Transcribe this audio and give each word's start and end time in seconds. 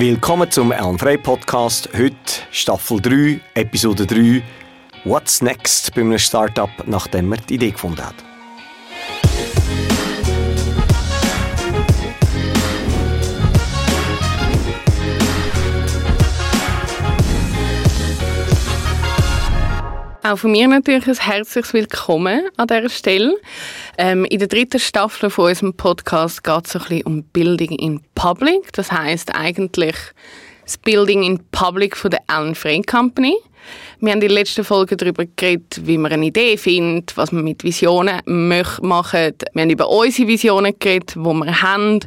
Willkommen 0.00 0.48
zum 0.48 0.70
Ellen 0.70 0.96
Frey 0.96 1.18
Podcast. 1.18 1.88
Heute 1.92 2.14
Staffel 2.52 3.00
3, 3.00 3.40
Episode 3.54 4.06
3. 4.06 4.44
What's 5.02 5.42
next 5.42 5.92
bei 5.92 6.02
einem 6.02 6.20
Startup, 6.20 6.70
nachdem 6.86 7.30
man 7.30 7.40
die 7.48 7.56
Idee 7.56 7.72
gefunden 7.72 8.06
hat? 8.06 8.14
Auch 20.22 20.38
von 20.38 20.52
mir 20.52 20.68
natürlich 20.68 21.08
ein 21.08 21.16
herzliches 21.16 21.72
Willkommen 21.72 22.48
an 22.56 22.68
dieser 22.68 22.88
Stelle. 22.88 23.34
Ähm, 24.00 24.24
in 24.26 24.38
der 24.38 24.46
dritten 24.46 24.78
Staffel 24.78 25.28
von 25.28 25.46
unserem 25.46 25.74
Podcast 25.74 26.44
geht 26.44 26.66
es 26.66 26.76
ein 26.76 26.82
bisschen 26.82 27.02
um 27.02 27.22
Building 27.24 27.72
in 27.72 28.00
Public. 28.14 28.72
Das 28.72 28.92
heißt 28.92 29.34
eigentlich 29.34 29.96
das 30.62 30.78
Building 30.78 31.24
in 31.24 31.40
Public 31.50 31.96
von 31.96 32.12
der 32.12 32.20
Allen 32.28 32.54
Frey 32.54 32.80
Company. 32.82 33.36
Wir 33.98 34.12
haben 34.12 34.18
in 34.18 34.28
der 34.28 34.30
letzten 34.30 34.62
Folge 34.62 34.96
darüber 34.96 35.24
geredet, 35.34 35.80
wie 35.84 35.98
man 35.98 36.12
eine 36.12 36.26
Idee 36.26 36.56
findet, 36.56 37.16
was 37.16 37.32
man 37.32 37.42
mit 37.42 37.64
Visionen 37.64 38.20
machen. 38.24 39.34
Wir 39.52 39.62
haben 39.62 39.70
über 39.70 39.90
unsere 39.90 40.28
Visionen 40.28 40.78
geredet, 40.78 41.16
die 41.16 41.18
wir 41.18 41.62
haben 41.62 41.98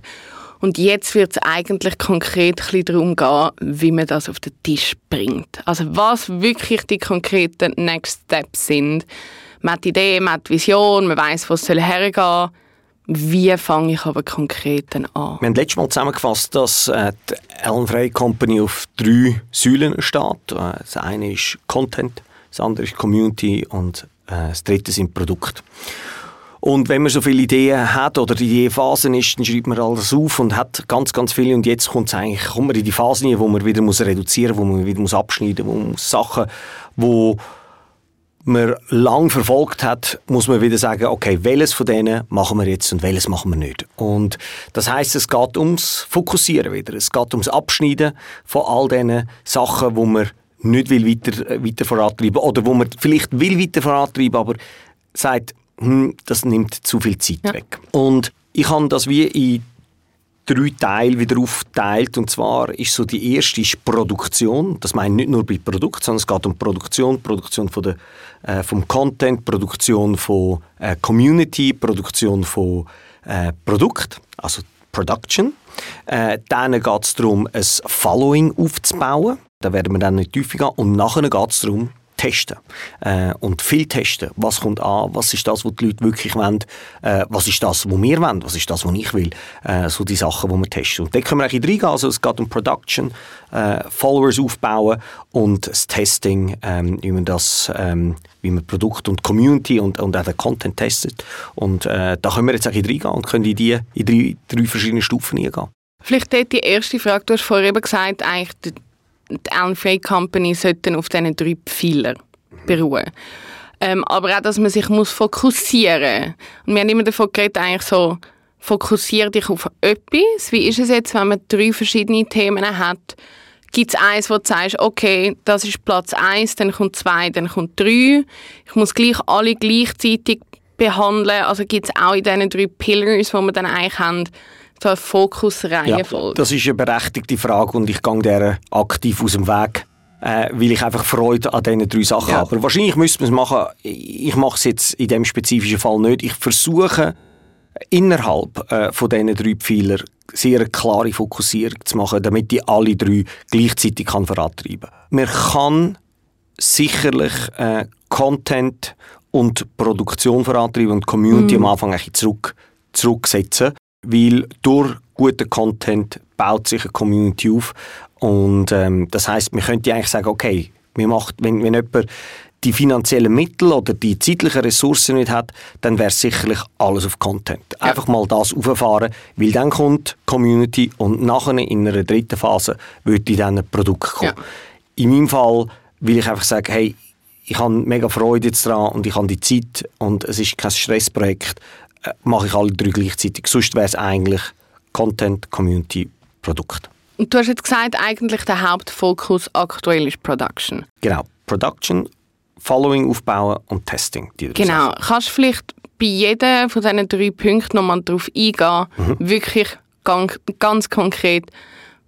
und 0.62 0.78
jetzt 0.78 1.14
wird 1.14 1.32
es 1.32 1.38
eigentlich 1.40 1.98
konkret 1.98 2.62
ein 2.74 2.86
darum 2.86 3.16
gehen, 3.16 3.50
wie 3.60 3.92
man 3.92 4.06
das 4.06 4.30
auf 4.30 4.40
den 4.40 4.54
Tisch 4.64 4.94
bringt. 5.10 5.60
Also 5.66 5.86
was 5.90 6.30
wirklich 6.42 6.84
die 6.84 7.00
konkreten 7.00 7.74
Next 7.76 8.22
Steps 8.26 8.68
sind. 8.68 9.06
Man 9.62 9.76
hat 9.76 9.84
die 9.84 9.90
Idee, 9.90 10.20
man 10.20 10.36
hat 10.36 10.50
die 10.50 10.54
Vision, 10.54 11.08
man 11.08 11.18
weiß, 11.18 11.50
wo 11.50 11.54
es 11.54 11.68
hergehen 11.70 12.14
soll. 12.16 12.50
Wie 13.08 13.56
fange 13.58 13.94
ich 13.94 14.06
aber 14.06 14.24
konkret 14.24 14.96
an? 14.96 15.04
Wir 15.14 15.48
haben 15.48 15.56
letztes 15.56 15.76
Mal 15.76 15.90
zusammengefasst, 15.90 16.56
dass 16.56 16.88
äh, 16.88 17.12
die 17.30 17.36
Ellen 17.64 17.88
Frey 17.88 18.10
Company 18.10 18.62
auf 18.62 18.86
drei 18.96 19.42
Säulen 19.52 20.02
steht. 20.02 20.52
Äh, 20.52 20.78
das 20.80 20.98
eine 20.98 21.34
ist 21.34 21.58
Content, 21.68 22.22
das 22.50 22.60
andere 22.60 22.86
ist 22.86 22.96
Community 22.96 23.66
und 23.68 24.08
äh, 24.28 24.50
das 24.50 24.64
dritte 24.64 24.92
sind 24.92 25.14
Produkte. 25.14 25.62
Und 26.62 26.90
wenn 26.90 27.02
man 27.02 27.12
so 27.12 27.22
viele 27.22 27.42
Ideen 27.42 27.94
hat 27.94 28.20
oder 28.20 28.36
die 28.36 28.46
Ideenphasen 28.46 29.16
ist, 29.16 29.38
dann 29.38 29.46
schreibt 29.46 29.66
man 29.66 29.80
alles 29.80 30.14
auf 30.14 30.38
und 30.38 30.56
hat 30.56 30.88
ganz, 30.88 31.12
ganz 31.12 31.34
viele. 31.34 31.56
Und 31.56 31.66
jetzt 31.66 31.90
kommt 31.90 32.14
eigentlich, 32.14 32.46
kommt 32.46 32.68
man 32.68 32.76
in 32.76 32.84
die 32.84 32.92
Phase 32.92 33.26
rein, 33.26 33.40
wo 33.40 33.48
man 33.48 33.66
wieder 33.66 33.82
muss 33.82 34.00
reduzieren 34.00 34.56
muss, 34.56 34.68
wo 34.68 34.72
man 34.72 34.86
wieder 34.86 35.02
muss 35.02 35.16
abschneiden 35.16 35.66
muss, 35.66 35.76
wo 35.76 35.80
man 35.80 35.98
Sachen, 35.98 36.46
wo 36.96 37.36
man 38.44 38.76
lang 38.90 39.30
verfolgt 39.30 39.84
hat, 39.84 40.20
muss 40.28 40.48
man 40.48 40.62
wieder 40.62 40.78
sagen, 40.78 41.06
okay, 41.06 41.40
welches 41.42 41.74
von 41.74 41.86
denen 41.86 42.24
machen 42.30 42.58
wir 42.58 42.68
jetzt 42.68 42.92
und 42.92 43.04
welches 43.04 43.28
machen 43.28 43.52
wir 43.52 43.58
nicht. 43.58 43.86
Und 43.96 44.38
das 44.74 44.90
heißt, 44.90 45.16
es 45.16 45.28
geht 45.28 45.58
ums 45.58 46.06
Fokussieren 46.10 46.74
wieder. 46.74 46.94
Es 46.94 47.12
geht 47.12 47.34
ums 47.34 47.48
Abschneiden 47.48 48.14
von 48.46 48.64
all 48.66 48.88
diesen 48.88 49.30
Sachen, 49.44 49.96
wo 49.96 50.06
man 50.06 50.30
nicht 50.60 50.90
will 50.90 51.08
weiter, 51.08 51.64
weiter 51.64 51.86
vorantreiben 51.86 52.38
oder 52.38 52.66
wo 52.66 52.74
man 52.74 52.90
vielleicht 53.00 53.40
will 53.40 53.60
weiter 53.60 53.82
vorantreiben, 53.82 54.40
aber 54.40 54.56
sagt, 55.14 55.54
hm, 55.80 56.16
das 56.26 56.46
nimmt 56.46 56.74
zu 56.74 57.00
viel 57.00 57.18
Zeit 57.18 57.40
ja. 57.44 57.54
weg. 57.54 57.80
Und 57.92 58.32
ich 58.54 58.70
habe 58.70 58.88
das 58.88 59.08
wie 59.08 59.24
in 59.24 59.64
drei 60.46 60.74
Teile 60.78 61.20
wieder 61.20 61.38
aufgeteilt. 61.40 62.18
Und 62.18 62.30
zwar 62.30 62.70
ist 62.78 62.94
so 62.94 63.06
die 63.06 63.36
erste 63.36 63.62
ist 63.62 63.84
Produktion. 63.84 64.78
Das 64.80 64.94
meine 64.94 65.14
ich 65.14 65.28
nicht 65.28 65.30
nur 65.30 65.46
bei 65.46 65.60
Produkt, 65.64 66.04
sondern 66.04 66.18
es 66.18 66.28
geht 66.28 66.46
um 66.46 66.58
Produktion, 66.58 67.22
Produktion 67.22 67.70
von 67.70 67.84
der, 67.84 67.96
äh, 68.44 68.64
vom 68.64 68.88
Content, 68.88 69.46
Produktion 69.46 70.18
von 70.18 70.60
äh, 70.80 70.96
Community, 71.02 71.74
Produktion 71.74 72.44
von 72.44 72.86
äh, 73.26 73.54
Produkt, 73.66 74.20
also 74.38 74.62
Production. 74.92 75.54
Äh, 76.06 76.40
dann 76.50 76.74
geht 76.74 77.04
es 77.04 77.16
darum, 77.16 77.48
ein 77.52 77.64
Following 77.86 78.54
aufzubauen. 78.58 79.38
Da 79.62 79.72
werden 79.72 79.94
wir 79.94 80.00
dann 80.00 80.16
nicht 80.16 80.34
tiefer 80.34 80.58
gehen. 80.58 80.70
Und 80.76 80.94
nachher 80.94 81.22
geht 81.22 81.52
es 81.52 81.62
darum, 81.62 81.90
testen. 82.22 82.58
Äh, 83.00 83.34
und 83.40 83.62
viel 83.62 83.88
testen. 83.88 84.30
Was 84.36 84.62
kommt 84.62 84.80
an? 84.80 85.10
Was 85.14 85.34
ist 85.34 85.48
das, 85.48 85.66
was 85.66 85.74
die 85.76 85.88
Leute 85.88 86.04
wirklich 86.04 86.36
wollen? 86.36 86.60
Äh, 87.02 87.26
was 87.30 87.48
ist 87.48 87.64
das, 87.64 87.90
was 87.90 88.02
wir 88.02 88.22
wollen? 88.22 88.44
Was 88.44 88.56
ist 88.56 88.70
das, 88.70 88.86
was 88.86 88.94
ich 88.94 89.14
will? 89.14 89.32
Äh, 89.64 89.90
so 89.90 90.04
die 90.04 90.16
Sachen, 90.16 90.52
die 90.52 90.56
wir 90.56 90.70
testen. 90.70 91.06
Und 91.06 91.16
da 91.16 91.22
können 91.22 91.42
wir 91.42 91.46
eigentlich 91.46 91.64
reingehen. 91.64 91.90
Also 91.90 92.08
es 92.08 92.22
geht 92.22 92.40
um 92.40 92.48
Production, 92.48 93.12
äh, 93.52 93.84
Followers 93.90 94.40
aufbauen 94.40 95.02
und 95.32 95.68
das 95.68 95.88
Testing, 95.88 96.58
ähm, 96.62 97.00
wie 97.02 97.12
man 97.12 97.26
das, 97.26 97.72
ähm, 97.76 98.16
wie 98.44 98.52
man 98.52 98.66
Produkt 98.66 99.10
und 99.10 99.24
Community 99.24 99.80
und, 99.80 100.00
und 100.00 100.16
auch 100.16 100.24
den 100.24 100.38
Content 100.38 100.78
testet. 100.78 101.24
Und 101.56 101.88
äh, 101.88 102.18
da 102.22 102.30
können 102.30 102.48
wir 102.48 102.54
jetzt 102.54 102.68
eigentlich 102.68 102.86
reingehen 102.88 103.16
und 103.16 103.26
können 103.26 103.46
in 103.46 103.56
die 103.56 103.80
in 103.96 104.06
drei, 104.06 104.38
drei 104.48 104.66
verschiedene 104.66 105.02
Stufen 105.02 105.40
reingehen. 105.40 105.70
Vielleicht 106.04 106.32
die 106.52 106.60
erste 106.60 107.00
Frage, 107.00 107.26
du 107.26 107.34
hast 107.34 107.44
vorher 107.44 107.70
eben 107.70 107.82
gesagt, 107.82 108.24
eigentlich 108.24 108.74
die 109.32 109.52
Alan 109.52 109.76
Frey 109.76 110.00
Company 110.00 110.54
sollten 110.54 110.96
auf 110.96 111.10
diesen 111.10 111.36
drei 111.36 111.58
Pfeiler 111.66 112.16
beruhen. 112.66 113.10
Ähm, 113.80 114.04
aber 114.06 114.38
auch, 114.38 114.42
dass 114.42 114.60
man 114.60 114.70
sich 114.70 114.90
muss 114.90 115.12
fokussieren 115.12 116.22
muss. 116.22 116.36
Und 116.68 116.76
wir 116.76 116.82
haben 116.82 116.90
immer 116.90 117.04
davon 117.04 117.30
geredet, 117.34 117.58
eigentlich 117.58 117.82
so, 117.82 118.18
fokussiere 118.60 119.32
dich 119.32 119.50
auf 119.50 119.68
etwas. 119.82 120.52
Wie 120.52 120.68
ist 120.68 120.80
es 120.80 120.90
jetzt, 120.90 121.14
wenn 121.16 121.30
man 121.30 121.42
drei 121.48 121.74
verschiedene 121.74 122.26
Themen 122.26 122.78
hat? 122.78 123.16
Gibt 123.72 123.94
es 123.94 124.00
eins, 124.00 124.30
wo 124.30 124.38
du 124.38 124.44
sagst, 124.44 124.80
okay, 124.80 125.36
das 125.46 125.64
ist 125.64 125.84
Platz 125.84 126.14
eins, 126.14 126.56
dann 126.56 126.72
kommt 126.72 126.96
zwei, 126.96 127.30
dann 127.30 127.48
kommt 127.48 127.80
drei. 127.80 128.24
Ich 128.66 128.76
muss 128.76 128.94
gleich 128.94 129.18
alle 129.26 129.56
gleichzeitig 129.56 130.42
behandeln. 130.78 131.44
Also 131.44 131.66
gibt 131.66 131.88
es 131.88 131.96
auch 131.96 132.14
in 132.14 132.24
diesen 132.24 132.50
drei 132.50 132.68
Pillars, 132.68 133.30
die 133.30 133.38
wir 133.38 133.52
dann 133.52 133.66
eigentlich 133.66 133.98
haben, 133.98 134.26
eine 134.86 134.98
Fokusreihenfolge? 134.98 136.28
Ja, 136.30 136.34
das 136.34 136.52
ist 136.52 136.66
eine 136.66 136.74
berechtigte 136.74 137.38
Frage 137.38 137.78
und 137.78 137.90
ich 137.90 138.02
gehe 138.02 138.20
der 138.20 138.58
aktiv 138.72 139.24
aus 139.24 139.34
dem 139.34 139.48
Weg. 139.48 139.86
Äh, 140.24 140.50
weil 140.54 140.72
ich 140.72 140.84
einfach 140.84 141.04
Freude 141.04 141.52
an 141.52 141.64
diesen 141.64 141.90
drei 141.90 142.04
Sachen 142.04 142.30
ja. 142.30 142.38
habe. 142.38 142.52
Aber 142.56 142.64
wahrscheinlich 142.64 142.96
müsste 142.96 143.24
man 143.24 143.34
es 143.34 143.36
machen, 143.36 143.74
ich 143.82 144.36
mache 144.36 144.56
es 144.56 144.66
jetzt 144.66 144.94
in 144.94 145.08
dem 145.08 145.26
spezifischen 145.26 145.80
Fall 145.80 145.98
nicht. 145.98 146.22
Ich 146.22 146.34
versuche 146.34 147.16
innerhalb 147.90 148.72
äh, 148.72 148.92
von 148.92 149.10
diesen 149.10 149.34
drei 149.34 149.56
Pfeiler 149.56 149.98
sehr 150.32 150.60
eine 150.60 150.70
klare 150.70 151.12
Fokussierung 151.12 151.80
zu 151.86 151.98
machen, 151.98 152.22
damit 152.22 152.52
die 152.52 152.66
alle 152.68 152.96
drei 152.96 153.26
gleichzeitig 153.50 154.06
kann 154.06 154.28
vorantreiben 154.28 154.82
kann. 154.82 155.00
Man 155.10 155.26
kann 155.26 155.98
sicherlich 156.60 157.34
äh, 157.58 157.86
Content 158.10 158.96
und 159.32 159.76
Produktion 159.76 160.46
vorantreiben 160.46 160.92
und 160.92 161.08
Community 161.08 161.58
mm. 161.58 161.66
am 161.66 161.72
Anfang 161.72 161.98
zurück, 162.14 162.56
zurücksetzen 162.94 163.74
weil 164.04 164.48
durch 164.62 164.96
guten 165.14 165.50
Content 165.50 166.20
baut 166.38 166.68
sich 166.68 166.84
eine 166.84 166.92
Community 166.92 167.50
auf 167.52 167.74
und 168.20 168.72
ähm, 168.72 169.08
das 169.12 169.28
heißt, 169.28 169.54
man 169.54 169.64
könnte 169.64 169.94
eigentlich 169.94 170.08
sagen, 170.08 170.28
okay, 170.28 170.72
wir 170.96 171.08
macht, 171.08 171.36
wenn, 171.42 171.64
wenn 171.64 171.74
jemand 171.74 172.08
die 172.64 172.74
finanziellen 172.74 173.34
Mittel 173.34 173.72
oder 173.72 173.94
die 173.94 174.20
zeitlichen 174.20 174.62
Ressourcen 174.62 175.16
nicht 175.16 175.32
hat, 175.32 175.52
dann 175.82 175.98
wäre 175.98 176.12
sicherlich 176.12 176.60
alles 176.78 177.06
auf 177.06 177.18
Content. 177.18 177.82
Einfach 177.82 178.08
mal 178.08 178.28
das 178.28 178.54
auffahren, 178.54 179.12
weil 179.36 179.52
dann 179.52 179.72
kommt 179.72 180.16
Community 180.28 180.92
und 180.98 181.24
nachher 181.24 181.58
in 181.58 181.88
einer 181.88 182.04
dritten 182.04 182.38
Phase 182.38 182.78
würde 183.04 183.36
dann 183.36 183.58
ein 183.58 183.68
Produkt 183.68 184.14
kommen. 184.14 184.34
Ja. 184.38 184.44
In 184.96 185.10
meinem 185.10 185.28
Fall 185.28 185.66
will 186.02 186.20
ich 186.20 186.30
einfach 186.30 186.44
sagen, 186.44 186.72
hey, 186.72 186.96
ich 187.46 187.58
habe 187.58 187.74
mega 187.74 188.08
Freude 188.08 188.50
jetzt 188.50 188.66
dran 188.66 188.92
und 188.92 189.08
ich 189.08 189.16
habe 189.16 189.28
die 189.28 189.40
Zeit 189.40 189.90
und 189.98 190.24
es 190.26 190.38
ist 190.38 190.58
kein 190.58 190.72
Stressprojekt 190.72 191.60
mache 192.24 192.48
ich 192.48 192.54
alle 192.54 192.72
drei 192.72 192.90
gleichzeitig. 192.90 193.48
Sonst 193.48 193.76
wäre 193.76 193.86
es 193.86 193.96
eigentlich 193.96 194.42
Content, 194.94 195.50
Community, 195.52 196.10
Produkt. 196.42 196.90
Und 197.18 197.34
du 197.34 197.38
hast 197.38 197.48
jetzt 197.48 197.64
gesagt, 197.64 197.96
eigentlich 198.00 198.44
der 198.46 198.70
Hauptfokus 198.70 199.50
aktuell 199.54 200.08
ist 200.08 200.22
Production. 200.24 200.86
Genau, 201.02 201.24
Production, 201.46 202.10
Following 202.58 203.10
aufbauen 203.10 203.60
und 203.68 203.86
Testing. 203.86 204.32
genau, 204.38 204.90
Sachen. 204.90 205.04
kannst 205.04 205.28
du 205.30 205.32
vielleicht 205.34 205.76
bei 206.00 206.06
jedem 206.08 206.70
von 206.70 206.82
diesen 206.82 207.08
drei 207.08 207.30
Punkten 207.32 207.78
nochmal 207.78 208.02
darauf 208.02 208.28
eingehen, 208.36 208.88
mhm. 208.98 209.16
wirklich 209.20 209.78
ganz, 210.04 210.40
ganz 210.58 210.90
konkret, 210.90 211.46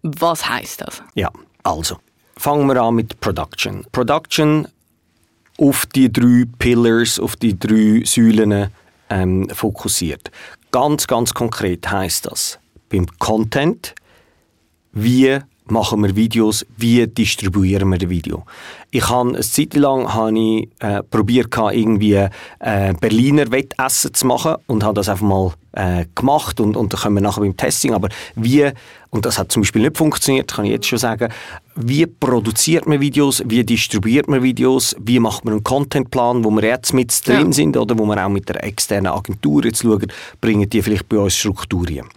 was 0.02 0.50
heißt 0.50 0.82
das? 0.82 1.04
Ja, 1.14 1.32
also 1.64 1.98
fangen 2.38 2.68
wir 2.68 2.82
an 2.82 2.96
mit 2.96 3.20
Production. 3.20 3.86
Production 3.92 4.68
auf 5.60 5.86
die 5.86 6.12
drei 6.12 6.46
Pillars, 6.58 7.20
auf 7.20 7.36
die 7.36 7.58
drei 7.58 8.02
Säulen 8.06 8.70
ähm, 9.10 9.50
fokussiert. 9.50 10.32
Ganz, 10.72 11.08
ganz 11.08 11.34
konkret 11.34 11.90
heißt 11.90 12.26
das 12.26 12.60
beim 12.90 13.08
Content, 13.20 13.96
wie 14.92 15.40
machen 15.66 16.04
wir 16.04 16.16
Videos, 16.16 16.66
wie 16.78 17.08
distribuieren 17.08 17.90
wir 17.90 17.98
das 17.98 18.10
Video. 18.10 18.44
Ich 18.92 19.10
habe 19.10 19.30
eine 19.30 19.40
Zeit 19.40 19.74
lang 19.76 20.14
habe 20.14 20.38
ich, 20.38 20.70
äh, 20.80 21.02
probiert, 21.04 21.56
irgendwie 21.56 22.28
äh, 22.60 22.94
Berliner 23.00 23.52
Wettessen 23.52 24.14
zu 24.14 24.28
machen 24.28 24.56
und 24.68 24.84
habe 24.84 24.96
das 24.96 25.10
einfach 25.10 25.26
mal 25.26 25.54
äh, 25.72 26.06
gemacht 26.14 26.60
und, 26.60 26.78
und 26.78 26.94
dann 26.94 27.02
kommen 27.02 27.16
wir 27.16 27.22
nachher 27.22 27.42
beim 27.42 27.58
Testing, 27.58 27.94
aber 27.94 28.10
wie, 28.36 28.70
und 29.10 29.26
das 29.26 29.40
hat 29.40 29.52
zum 29.52 29.64
Beispiel 29.64 29.82
nicht 29.82 29.98
funktioniert, 29.98 30.54
kann 30.54 30.66
ich 30.66 30.72
jetzt 30.72 30.88
schon 30.88 31.00
sagen, 31.00 31.32
wie 31.76 32.06
produziert 32.06 32.86
man 32.86 33.00
Videos, 33.00 33.42
wie 33.46 33.64
distribuiert 33.64 34.28
man 34.28 34.44
Videos, 34.44 34.96
wie 35.00 35.20
macht 35.20 35.46
man 35.46 35.56
einen 35.56 35.64
Contentplan, 35.64 36.44
wo 36.44 36.52
wir 36.52 36.64
jetzt 36.64 36.94
mit 36.94 37.28
drin 37.28 37.48
ja. 37.48 37.52
sind 37.54 37.78
oder 37.78 37.98
wo 37.98 38.06
wir 38.06 38.24
auch 38.24 38.30
mit 38.30 38.48
der 38.50 38.64
externen 38.64 39.12
Agentur 39.12 39.66
jetzt 39.66 39.82
schauen, 39.82 40.12
bringen 40.40 40.70
die 40.70 40.82
vielleicht 40.82 41.10
bei 41.10 41.18
uns 41.18 41.36
Strukturen. 41.36 42.08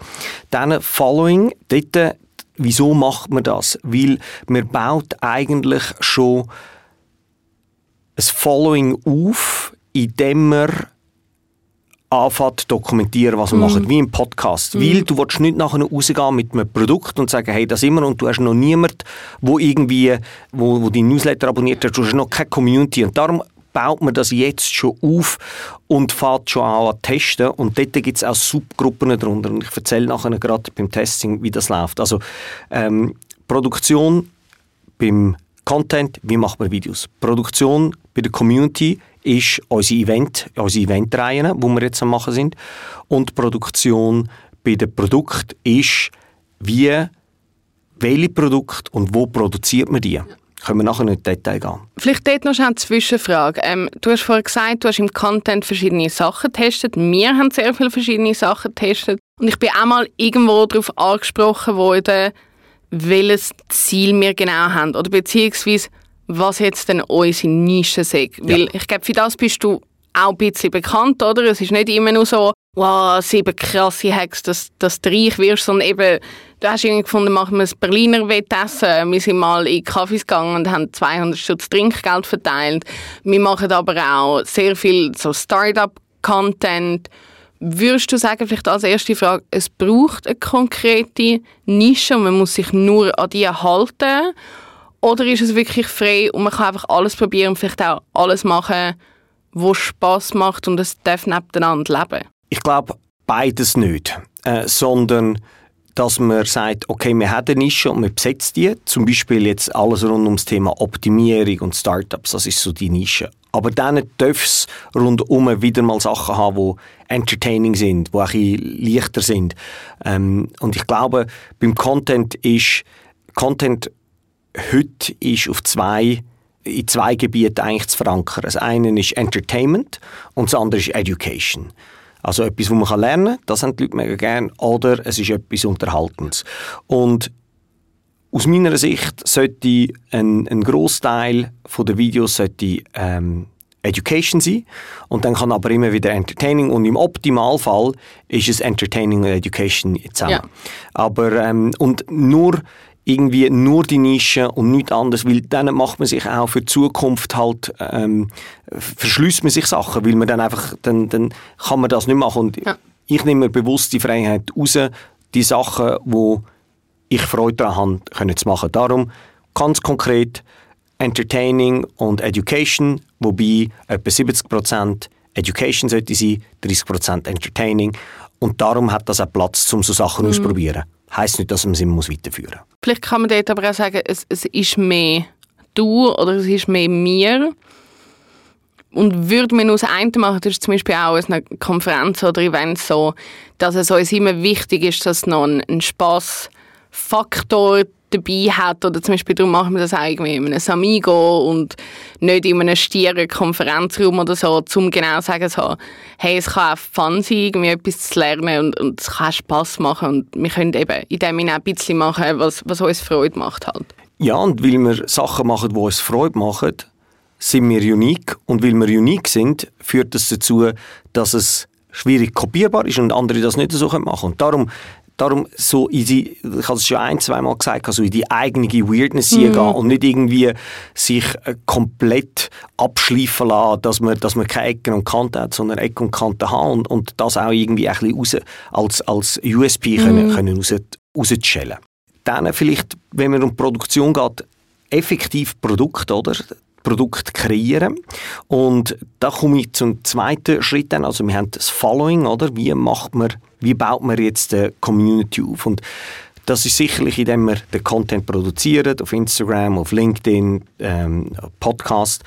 Dann 0.51 0.81
Following, 0.83 1.55
dort 1.69 2.17
wieso 2.59 2.95
macht 2.95 3.31
man 3.31 3.43
das? 3.43 3.79
Weil 3.83 4.19
man 4.49 4.69
baut 4.69 5.17
eigentlich 5.21 5.83
schon 6.01 6.49
ein 8.17 8.23
Following 8.23 8.99
auf, 9.05 9.73
indem 9.93 10.49
man 10.49 10.71
anfängt 12.09 12.71
dokumentieren, 12.71 13.39
was 13.39 13.53
man 13.53 13.61
mm. 13.61 13.75
macht, 13.75 13.89
wie 13.89 13.99
im 13.99 14.11
Podcast. 14.11 14.75
Mm. 14.75 14.81
Weil 14.81 15.03
du 15.03 15.19
willst 15.19 15.41
nicht 15.41 15.57
nachher 15.57 15.83
rausgehen 15.83 16.35
mit 16.35 16.53
einem 16.53 16.71
Produkt 16.71 17.19
und 17.19 17.29
sagen, 17.29 17.53
hey, 17.53 17.67
das 17.67 17.83
immer 17.83 18.07
und 18.07 18.21
du 18.21 18.29
hast 18.29 18.41
noch 18.41 18.55
niemand, 18.55 19.05
wo 19.41 19.59
irgendwie, 19.59 20.17
wo, 20.53 20.81
wo 20.81 20.91
die 20.91 21.03
Newsletter 21.03 21.49
abonniert 21.49 21.85
hat, 21.85 21.97
du 21.97 22.05
hast 22.05 22.15
noch 22.15 22.31
keine 22.31 22.49
Community 22.49 23.05
und 23.05 23.17
darum 23.19 23.43
baut 23.77 24.01
man 24.01 24.15
das 24.15 24.31
jetzt 24.31 24.75
schon 24.75 24.97
auf 25.03 25.37
und 25.87 26.11
fährt 26.11 26.49
schon 26.49 26.63
an 26.63 26.95
zu 26.95 26.99
testen 27.03 27.49
und 27.49 27.77
dort 27.77 27.93
gibt 27.93 28.17
es 28.17 28.25
auch 28.25 28.35
Subgruppen 28.35 29.19
darunter 29.19 29.51
und 29.51 29.65
ich 29.65 29.77
erzähle 29.77 30.07
nachher 30.07 30.31
gerade 30.39 30.71
beim 30.75 30.91
Testing, 30.91 31.43
wie 31.43 31.51
das 31.51 31.69
läuft. 31.69 32.01
Also 32.01 32.19
ähm, 32.71 33.15
Produktion 33.47 34.31
beim 34.97 35.37
Content, 35.67 36.19
wie 36.23 36.39
macht 36.39 36.59
man 36.59 36.71
Videos? 36.71 37.07
Produktion 37.21 37.95
bei 38.15 38.23
der 38.23 38.33
Community 38.33 38.99
ist 39.25 39.61
unsere 39.69 40.01
Event, 40.01 40.51
unsere 40.57 40.85
Eventreihen, 40.85 41.61
die 41.61 41.67
wir 41.67 41.83
jetzt 41.83 42.03
am 42.03 42.09
machen 42.09 42.33
sind. 42.33 42.57
Und 43.09 43.35
Produktion 43.35 44.31
bei 44.65 44.77
dem 44.77 44.95
Produkt 44.95 45.55
ist, 45.65 46.13
wie, 46.61 47.05
welche 48.01 48.29
Produkte 48.31 48.91
und 48.93 49.15
wo 49.15 49.27
produziert 49.27 49.91
man 49.91 50.01
die. 50.01 50.23
Können 50.67 50.81
wir 50.81 50.85
nachher 50.85 51.07
in 51.07 51.23
Detail 51.23 51.61
gehen. 51.61 51.79
Vielleicht 51.97 52.27
dort 52.27 52.45
noch 52.45 52.59
eine 52.59 52.75
Zwischenfrage. 52.75 53.61
Ähm, 53.63 53.89
du 54.01 54.11
hast 54.11 54.23
vorhin 54.23 54.43
gesagt, 54.43 54.83
du 54.83 54.89
hast 54.89 54.99
im 54.99 55.13
Content 55.13 55.65
verschiedene 55.65 56.11
Sachen 56.11 56.51
getestet. 56.51 56.97
Wir 56.97 57.29
haben 57.29 57.53
sehr 57.53 57.73
viele 57.73 57.89
verschiedene 57.89 58.35
Sachen 58.35 58.75
getestet. 58.75 59.21
Und 59.41 59.47
ich 59.47 59.61
bin 59.61 59.69
auch 59.81 59.87
mal 59.87 60.09
irgendwo 60.17 60.67
darauf 60.67 60.91
angesprochen 60.99 61.77
worden, 61.77 62.33
welches 62.91 63.51
Ziel 63.69 64.21
wir 64.21 64.35
genau 64.35 64.71
haben. 64.71 64.97
Oder 64.97 65.09
beziehungsweise 65.09 65.89
was 66.27 66.59
jetzt 66.59 66.89
denn 66.89 67.01
unsere 67.01 67.49
Nische. 67.49 68.03
Weil 68.03 68.63
ja. 68.63 68.67
ich 68.73 68.89
glaube, 68.89 69.05
für 69.05 69.13
das 69.13 69.37
bist 69.37 69.63
du 69.63 69.81
auch 70.15 70.31
ein 70.31 70.37
bisschen 70.37 70.73
bekannt, 70.73 71.23
oder? 71.23 71.45
Es 71.45 71.61
ist 71.61 71.71
nicht 71.71 71.91
immer 71.91 72.11
nur 72.11 72.27
so, 72.27 72.53
wow, 72.75 73.23
sieben 73.25 73.55
krasse 73.55 74.13
Hacks, 74.13 74.43
dass, 74.43 74.71
dass 74.81 75.01
du 75.01 75.11
reich 75.11 75.39
wirst, 75.39 75.65
sondern 75.65 75.89
eben, 75.89 76.19
du 76.61 76.69
hast 76.69 76.85
irgendwie 76.85 77.03
gefunden, 77.03 77.33
machen 77.33 77.59
wir 77.59 77.65
ein 77.65 77.79
Berliner 77.81 78.29
Wettessen. 78.29 79.13
Wir 79.13 79.21
sind 79.21 79.39
mal 79.39 79.67
in 79.67 79.85
Kaffees 79.85 80.27
gegangen 80.27 80.57
und 80.57 80.71
haben 80.71 80.93
200 80.93 81.39
Stutz 81.39 81.69
Trinkgeld 81.69 82.27
verteilt. 82.27 82.85
Wir 83.25 83.41
machen 83.41 83.73
aber 83.73 83.95
auch 83.97 84.43
sehr 84.45 84.77
viel 84.77 85.13
so 85.17 85.33
Startup-Content. 85.33 87.09
Würdest 87.59 88.13
du 88.13 88.19
sagen, 88.19 88.47
vielleicht 88.47 88.69
als 88.69 88.85
erste 88.85 89.17
Frage, 89.17 89.45
es 89.51 89.69
braucht 89.69 90.27
eine 90.27 90.37
konkrete 90.37 91.41
Nische 91.65 92.17
und 92.17 92.25
man 92.25 92.39
muss 92.39 92.55
sich 92.55 92.73
nur 92.73 93.19
an 93.19 93.31
die 93.31 93.49
halten? 93.49 94.35
Oder 95.01 95.25
ist 95.25 95.43
es 95.43 95.55
wirklich 95.55 95.87
frei 95.87 96.31
und 96.33 96.43
man 96.43 96.53
kann 96.53 96.69
einfach 96.69 96.85
alles 96.89 97.17
probieren 97.17 97.51
und 97.51 97.57
vielleicht 97.57 97.83
auch 97.83 98.03
alles 98.13 98.45
machen, 98.45 98.95
was 99.53 99.79
Spaß 99.79 100.35
macht 100.35 100.69
und 100.69 100.79
es 100.81 101.01
darf 101.03 101.27
nebeneinander 101.27 101.99
leben? 101.99 102.25
Ich 102.51 102.61
glaube, 102.61 102.95
beides 103.27 103.77
nicht. 103.77 104.19
Äh, 104.45 104.69
sondern 104.69 105.39
dass 105.97 106.21
man 106.21 106.45
sagt, 106.45 106.89
okay, 106.89 107.15
wir 107.15 107.31
haben 107.31 107.47
eine 107.49 107.65
Nische 107.65 107.91
und 107.91 108.03
wir 108.03 108.11
besetzen 108.11 108.53
die. 108.55 108.75
Zum 108.85 109.07
Beispiel 109.07 109.47
jetzt 109.47 109.75
alles 109.75 110.05
rund 110.05 110.27
ums 110.27 110.45
Thema 110.45 110.81
Optimierung 110.81 111.59
und 111.61 111.75
Startups, 111.75 112.33
das 112.33 112.47
ist 112.47 112.61
so 112.61 112.73
die 112.73 112.91
Nische. 112.91 113.31
Aber 113.51 113.71
dann 113.71 114.03
darf 114.19 114.45
es 114.45 114.67
rundum 114.95 115.63
wieder 115.63 115.81
mal 115.81 115.99
Sachen 115.99 116.37
haben, 116.37 116.75
die 116.75 117.15
entertaining 117.15 117.75
sind, 117.75 118.13
die 118.13 118.19
ein 118.19 118.27
bisschen 118.27 118.79
leichter 118.79 119.23
sind. 119.23 119.55
Ähm, 120.05 120.51
und 120.61 120.77
ich 120.77 120.87
glaube, 120.87 121.27
beim 121.59 121.75
Content 121.75 122.35
ist 122.37 122.85
Content 123.35 123.91
heute 124.73 125.15
ist 125.21 125.49
auf 125.49 125.63
zwei 125.63 126.23
in 126.65 126.89
zwei 126.89 127.15
Gebieten 127.15 127.61
eigentlich 127.61 127.89
zu 127.89 127.97
verankern. 127.99 128.43
Das 128.43 128.57
eine 128.57 128.99
ist 128.99 129.17
Entertainment 129.17 130.01
und 130.35 130.53
das 130.53 130.61
andere 130.61 130.81
ist 130.81 130.95
Education. 130.95 131.73
Also 132.27 132.43
etwas, 132.43 132.69
was 132.73 132.91
man 132.91 133.01
lernen 133.01 133.37
kann, 133.37 133.39
das 133.47 133.63
haben 133.63 133.77
die 133.77 133.85
Leute 133.85 133.97
mega 133.97 134.17
gerne, 134.17 134.51
oder 134.59 135.07
es 135.07 135.17
ist 135.21 135.31
etwas 135.31 135.65
Unterhaltendes. 135.65 136.43
Und 136.89 137.31
aus 138.33 138.49
meiner 138.49 138.77
Sicht 138.77 139.27
sollte 139.27 139.87
ein, 140.11 140.49
ein 140.49 140.65
Großteil 140.65 141.53
der 141.79 141.99
Videos 141.99 142.35
sollte, 142.35 142.83
ähm, 142.95 143.47
Education 143.83 144.41
sein 144.41 144.67
und 145.07 145.25
dann 145.25 145.35
kann 145.35 145.53
aber 145.53 145.71
immer 145.71 145.93
wieder 145.93 146.11
Entertaining 146.11 146.71
und 146.71 146.85
im 146.85 146.97
Optimalfall 146.97 147.93
ist 148.27 148.49
es 148.49 148.59
Entertaining 148.59 149.21
und 149.21 149.27
Education 149.27 149.97
zusammen. 150.13 150.33
Ja. 150.33 150.43
Aber 150.95 151.31
ähm, 151.45 151.71
und 151.79 152.05
nur 152.11 152.61
irgendwie 153.09 153.49
nur 153.51 153.85
die 153.85 153.99
Nische 153.99 154.51
und 154.51 154.73
nichts 154.73 154.91
anderes, 154.91 155.25
weil 155.25 155.41
dann 155.41 155.73
macht 155.73 156.01
man 156.01 156.09
sich 156.09 156.29
auch 156.29 156.49
für 156.49 156.61
die 156.61 156.67
Zukunft 156.67 157.37
halt, 157.37 157.73
ähm, 157.79 158.29
verschließt 158.73 159.45
man 159.45 159.51
sich 159.51 159.67
Sachen, 159.67 160.05
weil 160.05 160.17
man 160.17 160.27
dann 160.27 160.41
einfach, 160.41 160.75
dann, 160.83 161.09
dann 161.09 161.33
kann 161.57 161.81
man 161.81 161.89
das 161.89 162.09
nicht 162.09 162.17
machen 162.17 162.41
und 162.41 162.67
ja. 162.67 162.77
ich 163.07 163.25
nehme 163.25 163.47
mir 163.47 163.49
bewusst 163.49 163.93
die 163.93 164.01
Freiheit 164.01 164.51
raus, 164.57 164.77
die 165.35 165.43
Sachen, 165.45 165.99
wo 166.05 166.43
ich 167.09 167.23
Freude 167.23 167.59
daran 167.59 168.01
habe, 168.01 168.11
können 168.13 168.37
zu 168.37 168.49
machen. 168.49 168.73
Darum 168.73 169.13
ganz 169.55 169.81
konkret 169.81 170.43
Entertaining 170.99 171.87
und 171.97 172.21
Education, 172.21 173.03
wobei 173.21 173.69
etwa 173.87 174.11
70% 174.11 175.09
Education 175.35 175.89
sollte 175.89 176.15
sein, 176.17 176.43
30% 176.65 177.29
Entertaining 177.29 177.97
und 178.41 178.61
darum 178.61 178.91
hat 178.91 179.09
das 179.09 179.21
auch 179.21 179.33
Platz, 179.33 179.73
um 179.73 179.85
so 179.85 179.93
Sachen 179.93 180.25
mhm. 180.25 180.31
auszuprobieren 180.31 180.83
heisst 181.17 181.39
nicht, 181.39 181.51
dass 181.51 181.65
man 181.65 181.75
sie 181.75 181.85
muss 181.85 182.11
weiterführen 182.11 182.59
muss. 182.59 182.79
Vielleicht 182.83 183.03
kann 183.03 183.23
man 183.23 183.31
dort 183.31 183.51
aber 183.51 183.71
auch 183.71 183.75
sagen, 183.75 184.01
es, 184.05 184.27
es 184.29 184.45
ist 184.47 184.79
mehr 184.79 185.27
du 185.77 186.13
oder 186.13 186.33
es 186.33 186.47
ist 186.47 186.69
mehr 186.69 186.89
mir. 186.89 187.53
Und 188.93 189.29
würde 189.29 189.55
man 189.55 189.71
aus 189.71 189.85
einem 189.85 190.13
machen, 190.17 190.41
das 190.41 190.55
ist 190.55 190.63
zum 190.63 190.73
Beispiel 190.73 190.95
auch 190.95 191.19
aus 191.19 191.27
einer 191.27 191.43
Konferenz 191.59 192.23
oder 192.23 192.41
Event 192.41 192.79
so, 192.79 193.13
dass 193.59 193.75
es 193.75 193.91
uns 193.91 194.11
immer 194.11 194.43
wichtig 194.43 194.85
ist, 194.85 195.05
dass 195.05 195.27
noch 195.27 195.45
ein, 195.45 195.63
ein 195.69 195.83
Spaßfaktor 195.83 197.83
dabei 198.11 198.51
hat. 198.51 198.85
Oder 198.85 199.03
zum 199.03 199.15
Beispiel 199.15 199.35
darum 199.35 199.53
machen 199.53 199.75
wir 199.75 199.81
das 199.81 199.95
auch 199.95 200.05
irgendwie 200.05 200.37
in 200.37 200.47
einem 200.47 200.59
Samigo 200.59 201.51
und 201.51 201.75
nicht 202.21 202.45
in 202.47 202.61
einem 202.61 202.77
stieren 202.77 203.29
Konferenzraum 203.29 204.19
oder 204.19 204.37
so, 204.37 204.63
um 204.75 204.91
genau 204.91 205.17
zu 205.21 205.27
sagen, 205.27 205.49
so, 205.49 205.77
hey, 206.19 206.39
es 206.39 206.47
kann 206.47 206.75
auch 206.75 206.79
fun 206.79 207.23
sein, 207.23 207.39
irgendwie 207.39 207.69
etwas 207.69 208.11
zu 208.11 208.21
lernen 208.21 208.67
und, 208.67 208.81
und 208.81 209.01
es 209.01 209.11
kann 209.11 209.33
Spass 209.33 209.79
machen 209.79 210.09
und 210.09 210.27
wir 210.35 210.51
können 210.51 210.73
eben 210.75 211.03
in 211.09 211.19
dem 211.19 211.39
Sinne 211.39 211.53
auch 211.53 211.57
ein 211.57 211.63
bisschen 211.63 211.99
machen, 211.99 212.39
was, 212.39 212.63
was 212.67 212.81
uns 212.81 213.01
Freude 213.01 213.39
macht 213.39 213.67
halt. 213.67 213.87
Ja, 214.19 214.37
und 214.37 214.63
weil 214.63 214.79
wir 214.79 215.09
Sachen 215.09 215.47
machen, 215.47 215.71
die 215.71 215.77
uns 215.77 216.01
Freude 216.01 216.39
machen, 216.39 216.75
sind 217.39 217.69
wir 217.69 217.95
unique 217.95 218.37
und 218.47 218.63
weil 218.63 218.73
wir 218.73 218.99
unique 218.99 219.29
sind, 219.29 219.71
führt 219.79 220.15
das 220.15 220.29
dazu, 220.29 220.71
dass 221.13 221.35
es 221.35 221.69
schwierig 221.91 222.35
kopierbar 222.35 222.87
ist 222.87 222.99
und 222.99 223.13
andere 223.13 223.41
das 223.41 223.57
nicht 223.57 223.73
so 223.73 223.87
machen 223.87 224.01
können. 224.01 224.33
Und 224.33 224.41
darum 224.41 224.71
darum 225.17 225.47
so 225.57 225.89
in 225.89 226.05
die, 226.05 226.33
ich 226.33 226.69
habe 226.69 226.79
es 226.79 226.87
schon 226.87 226.99
ein, 226.99 227.19
zwei 227.21 227.41
Mal 227.41 227.57
gesagt, 227.57 227.87
also 227.87 228.03
in 228.03 228.11
die 228.11 228.31
eigene 228.31 228.69
Weirdness 228.69 229.33
mhm. 229.33 229.53
gehen 229.53 229.59
und 229.59 229.87
nicht 229.87 230.05
irgendwie 230.05 230.53
sich 230.95 231.25
äh, 231.45 231.55
komplett 231.65 232.51
abschleifen 232.77 233.49
lassen, 233.49 233.83
dass 233.83 234.01
man, 234.01 234.19
dass 234.19 234.35
man 234.35 234.47
keine 234.47 234.69
Ecken 234.69 234.95
und 234.95 235.05
Kanten 235.05 235.41
hat, 235.41 235.55
sondern 235.55 235.79
Ecken 235.79 236.07
und 236.07 236.11
Kanten 236.11 236.51
haben 236.51 236.71
und, 236.79 236.89
und 236.89 237.15
das 237.17 237.37
auch 237.37 237.51
irgendwie 237.51 237.89
ein 237.89 237.97
bisschen 237.99 238.17
raus, 238.17 238.37
als, 238.73 239.01
als 239.03 239.41
USP 239.43 239.99
mhm. 239.99 240.05
können, 240.05 240.35
können 240.35 240.57
raus, 240.57 240.75
rausstellen. 241.17 241.79
Dann 242.25 242.53
vielleicht, 242.53 242.97
wenn 243.13 243.31
man 243.31 243.43
um 243.43 243.55
Produktion 243.55 244.13
geht, 244.13 244.45
effektiv 244.91 245.61
Produkt, 245.61 246.11
oder? 246.11 246.35
Produkt 246.87 247.35
kreieren. 247.35 247.97
Und 248.47 248.97
da 249.19 249.31
komme 249.31 249.59
ich 249.59 249.73
zum 249.73 250.05
zweiten 250.05 250.63
Schritt 250.63 250.93
dann. 250.93 251.05
Also 251.05 251.27
wir 251.27 251.35
haben 251.35 251.51
das 251.51 251.69
Following, 251.69 252.27
oder? 252.27 252.55
Wie 252.55 252.73
macht 252.75 253.17
man, 253.17 253.33
wie 253.59 253.75
baut 253.75 254.05
man 254.05 254.17
jetzt 254.19 254.53
die 254.53 254.71
Community 254.81 255.43
auf? 255.43 255.67
Und 255.67 255.83
das 256.47 256.65
ist 256.65 256.77
sicherlich, 256.77 257.19
indem 257.19 257.47
man 257.47 257.61
den 257.75 257.83
Content 257.83 258.25
produziert, 258.25 259.03
auf 259.03 259.13
Instagram, 259.13 259.79
auf 259.79 259.91
LinkedIn, 259.91 260.63
ähm, 260.79 261.33
Podcast. 261.59 262.23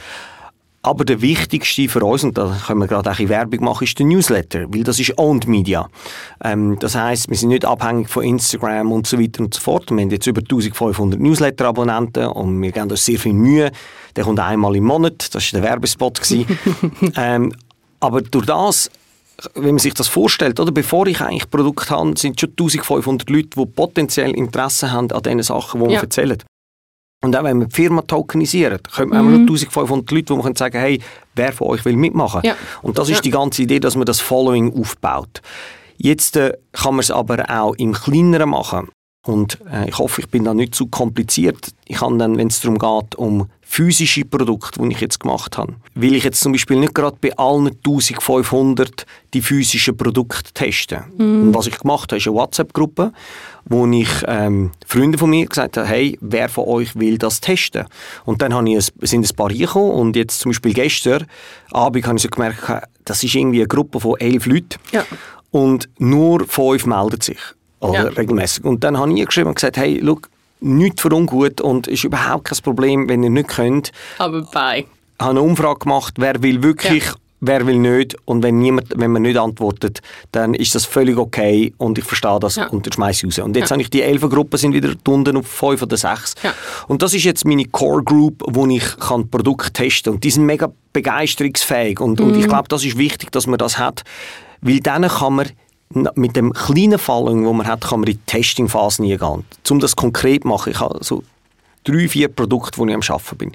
Aber 0.81 1.03
der 1.03 1.21
wichtigste 1.21 1.89
für 1.89 2.03
uns, 2.05 2.23
und 2.23 2.37
da 2.37 2.57
können 2.65 2.79
wir 2.79 2.87
gerade 2.87 3.11
auch 3.11 3.19
Werbung 3.19 3.65
machen, 3.65 3.83
ist 3.83 3.99
der 3.99 4.05
Newsletter, 4.05 4.65
weil 4.73 4.83
das 4.83 4.99
ist 4.99 5.17
Owned 5.17 5.45
Media. 5.47 5.89
Ähm, 6.41 6.77
das 6.79 6.95
heißt, 6.95 7.29
wir 7.29 7.35
sind 7.35 7.49
nicht 7.49 7.65
abhängig 7.65 8.09
von 8.09 8.23
Instagram 8.23 8.91
und 8.93 9.05
so 9.05 9.19
weiter 9.19 9.43
und 9.43 9.53
so 9.53 9.59
fort. 9.59 9.91
Wir 9.91 10.01
haben 10.01 10.09
jetzt 10.09 10.25
über 10.25 10.39
1500 10.39 11.19
Newsletter-Abonnenten 11.19 12.27
und 12.27 12.61
wir 12.61 12.71
geben 12.71 12.89
uns 12.89 13.03
sehr 13.03 13.19
viel 13.19 13.33
Mühe. 13.33 13.71
Der 14.15 14.23
kommt 14.23 14.39
einmal 14.39 14.75
im 14.75 14.85
Monat, 14.85 15.35
das 15.35 15.53
war 15.53 15.59
der 15.59 15.69
Werbespot. 15.69 16.21
ähm, 17.17 17.53
aber 17.99 18.21
durch 18.21 18.45
das 18.45 18.89
wenn 19.55 19.69
man 19.69 19.79
sich 19.79 19.93
das 19.93 20.07
vorstellt, 20.07 20.59
oder 20.59 20.71
bevor 20.71 21.07
ich 21.07 21.21
eigentlich 21.21 21.49
Produkt 21.49 21.89
habe, 21.89 22.17
sind 22.17 22.39
schon 22.39 22.49
1500 22.49 23.29
Leute, 23.29 23.49
die 23.55 23.65
potenziell 23.65 24.31
Interesse 24.31 24.91
haben 24.91 25.11
an 25.11 25.23
diesen 25.23 25.43
Sachen, 25.43 25.79
die 25.79 25.85
ja. 25.85 25.91
wir 25.91 26.01
erzählen. 26.01 26.37
Und 27.21 27.35
auch 27.35 27.43
wenn 27.43 27.59
wir 27.59 27.67
die 27.67 27.75
Firma 27.75 28.01
tokenisieren, 28.01 28.79
können 28.83 29.11
wir 29.11 29.21
mhm. 29.21 29.41
1500 29.41 30.11
Leute, 30.11 30.33
die 30.33 30.41
man 30.41 30.55
sagen 30.55 30.79
hey, 30.79 31.01
wer 31.35 31.51
von 31.51 31.67
euch 31.67 31.83
will 31.83 31.97
mitmachen? 31.97 32.41
Ja. 32.43 32.55
Und 32.81 32.97
das 32.97 33.09
ist 33.09 33.17
ja. 33.17 33.21
die 33.21 33.31
ganze 33.31 33.63
Idee, 33.63 33.79
dass 33.79 33.95
man 33.95 34.05
das 34.05 34.21
Following 34.21 34.73
aufbaut. 34.79 35.41
Jetzt 35.97 36.37
äh, 36.37 36.53
kann 36.71 36.93
man 36.93 37.01
es 37.01 37.11
aber 37.11 37.43
auch 37.49 37.75
im 37.75 37.91
Kleineren 37.91 38.49
machen. 38.49 38.89
Und 39.25 39.59
äh, 39.69 39.89
ich 39.89 39.97
hoffe, 39.97 40.21
ich 40.21 40.29
bin 40.29 40.45
da 40.45 40.53
nicht 40.53 40.73
zu 40.73 40.87
kompliziert. 40.87 41.73
Ich 41.85 41.97
kann 41.97 42.17
dann, 42.17 42.37
wenn 42.37 42.47
es 42.47 42.61
darum 42.61 42.77
geht, 42.77 43.15
um 43.15 43.49
physische 43.61 44.23
Produkte, 44.23 44.81
die 44.81 44.93
ich 44.93 45.01
jetzt 45.01 45.19
gemacht 45.19 45.57
habe, 45.57 45.75
will 45.93 46.15
ich 46.15 46.23
jetzt 46.23 46.39
zum 46.39 46.53
Beispiel 46.53 46.77
nicht 46.77 46.95
gerade 46.95 47.17
bei 47.19 47.35
allen 47.37 47.67
1500 47.67 49.05
die 49.33 49.41
physischen 49.41 49.97
Produkte 49.97 50.53
testen. 50.53 51.03
Mhm. 51.17 51.41
Und 51.41 51.53
was 51.53 51.67
ich 51.67 51.77
gemacht 51.77 52.11
habe, 52.11 52.17
ist 52.17 52.27
eine 52.27 52.35
WhatsApp-Gruppe, 52.37 53.11
wo 53.65 53.85
ich 53.87 54.09
ähm, 54.25 54.71
Freunde 54.87 55.17
von 55.17 55.29
mir 55.29 55.45
gesagt 55.45 55.75
habe, 55.75 55.87
hey, 55.87 56.17
wer 56.21 56.47
von 56.47 56.65
euch 56.65 56.95
will 56.95 57.17
das 57.17 57.41
testen? 57.41 57.85
Und 58.23 58.41
dann 58.41 58.53
habe 58.53 58.69
ich 58.69 58.77
ein, 58.77 59.05
sind 59.05 59.29
ein 59.29 59.35
paar 59.35 59.49
reingekommen 59.49 59.91
und 59.91 60.15
jetzt 60.15 60.39
zum 60.39 60.51
Beispiel 60.51 60.73
gestern 60.73 61.27
Abend 61.71 62.07
habe 62.07 62.17
ich 62.17 62.23
so 62.23 62.29
gemerkt, 62.29 62.87
das 63.03 63.23
ist 63.23 63.35
irgendwie 63.35 63.59
eine 63.59 63.67
Gruppe 63.67 63.99
von 63.99 64.17
elf 64.17 64.45
Leuten 64.45 64.79
ja. 64.93 65.05
und 65.51 65.89
nur 65.99 66.47
fünf 66.47 66.85
melden 66.85 67.21
sich 67.21 67.37
oder 67.79 67.93
ja. 67.93 68.03
regelmäßig. 68.03 68.63
Und 68.63 68.83
dann 68.83 68.97
habe 68.97 69.13
ich 69.13 69.25
geschrieben 69.25 69.49
und 69.49 69.55
gesagt, 69.55 69.77
hey, 69.77 69.99
look, 69.99 70.29
nichts 70.61 71.01
für 71.01 71.13
ungut 71.13 71.61
und 71.61 71.87
ist 71.87 72.03
überhaupt 72.03 72.45
kein 72.45 72.59
Problem, 72.59 73.09
wenn 73.09 73.23
ihr 73.23 73.29
nicht 73.29 73.49
könnt. 73.49 73.91
Aber 74.17 74.41
bei. 74.41 74.79
Ich 75.19 75.25
habe 75.25 75.31
eine 75.31 75.41
Umfrage 75.41 75.79
gemacht, 75.79 76.15
wer 76.17 76.41
will 76.41 76.63
wirklich, 76.63 77.05
ja. 77.05 77.13
wer 77.41 77.67
will 77.67 77.77
nicht 77.77 78.15
und 78.25 78.41
wenn 78.41 78.59
niemand, 78.59 78.93
wenn 78.95 79.11
man 79.11 79.21
nicht 79.21 79.37
antwortet, 79.37 79.99
dann 80.31 80.53
ist 80.53 80.75
das 80.75 80.85
völlig 80.85 81.17
okay 81.17 81.73
und 81.77 81.97
ich 81.97 82.05
verstehe 82.05 82.39
das 82.39 82.55
ja. 82.55 82.67
und 82.67 82.85
dann 82.85 82.93
schmeiße 82.93 83.27
ich 83.27 83.37
raus. 83.37 83.45
Und 83.45 83.55
jetzt 83.57 83.69
ja. 83.69 83.73
habe 83.73 83.81
ich 83.81 83.89
die 83.89 84.01
elf 84.01 84.21
Gruppen 84.21 84.57
sind 84.57 84.73
wieder 84.73 84.93
unten 85.07 85.35
auf 85.35 85.47
fünf 85.47 85.81
oder 85.81 85.97
sechs. 85.97 86.35
Und 86.87 87.01
das 87.01 87.13
ist 87.13 87.25
jetzt 87.25 87.45
meine 87.45 87.65
Core 87.65 88.03
Group, 88.03 88.43
wo 88.47 88.65
ich 88.67 88.97
kann 88.97 89.29
Produkte 89.29 89.73
testen 89.73 90.13
und 90.13 90.23
die 90.23 90.31
sind 90.31 90.45
mega 90.45 90.71
begeisterungsfähig 90.93 91.99
und, 91.99 92.19
mhm. 92.19 92.27
und 92.27 92.35
ich 92.37 92.45
mhm. 92.45 92.49
glaube, 92.49 92.69
das 92.69 92.85
ist 92.85 92.97
wichtig, 92.97 93.31
dass 93.31 93.45
man 93.45 93.57
das 93.57 93.77
hat, 93.77 94.03
weil 94.61 94.79
dann 94.79 95.05
kann 95.07 95.33
man 95.33 95.49
mit 96.15 96.35
dem 96.35 96.53
kleinen 96.53 96.99
Fallen, 96.99 97.45
wo 97.45 97.53
man 97.53 97.65
hat, 97.65 97.81
kann 97.81 98.01
man 98.01 98.09
in 98.09 98.17
die 98.17 98.25
Testingphase 98.25 99.01
nie 99.01 99.17
gehen. 99.17 99.43
Um 99.69 99.79
das 99.79 99.95
konkret 99.95 100.43
zu 100.43 100.47
machen, 100.47 100.71
ich 100.71 100.79
habe 100.79 100.99
so 101.03 101.23
drei, 101.83 102.07
vier 102.07 102.27
Produkte, 102.27 102.81
die 102.81 102.89
ich 102.89 102.95
am 102.95 103.15
Arbeiten 103.15 103.37
bin. 103.37 103.51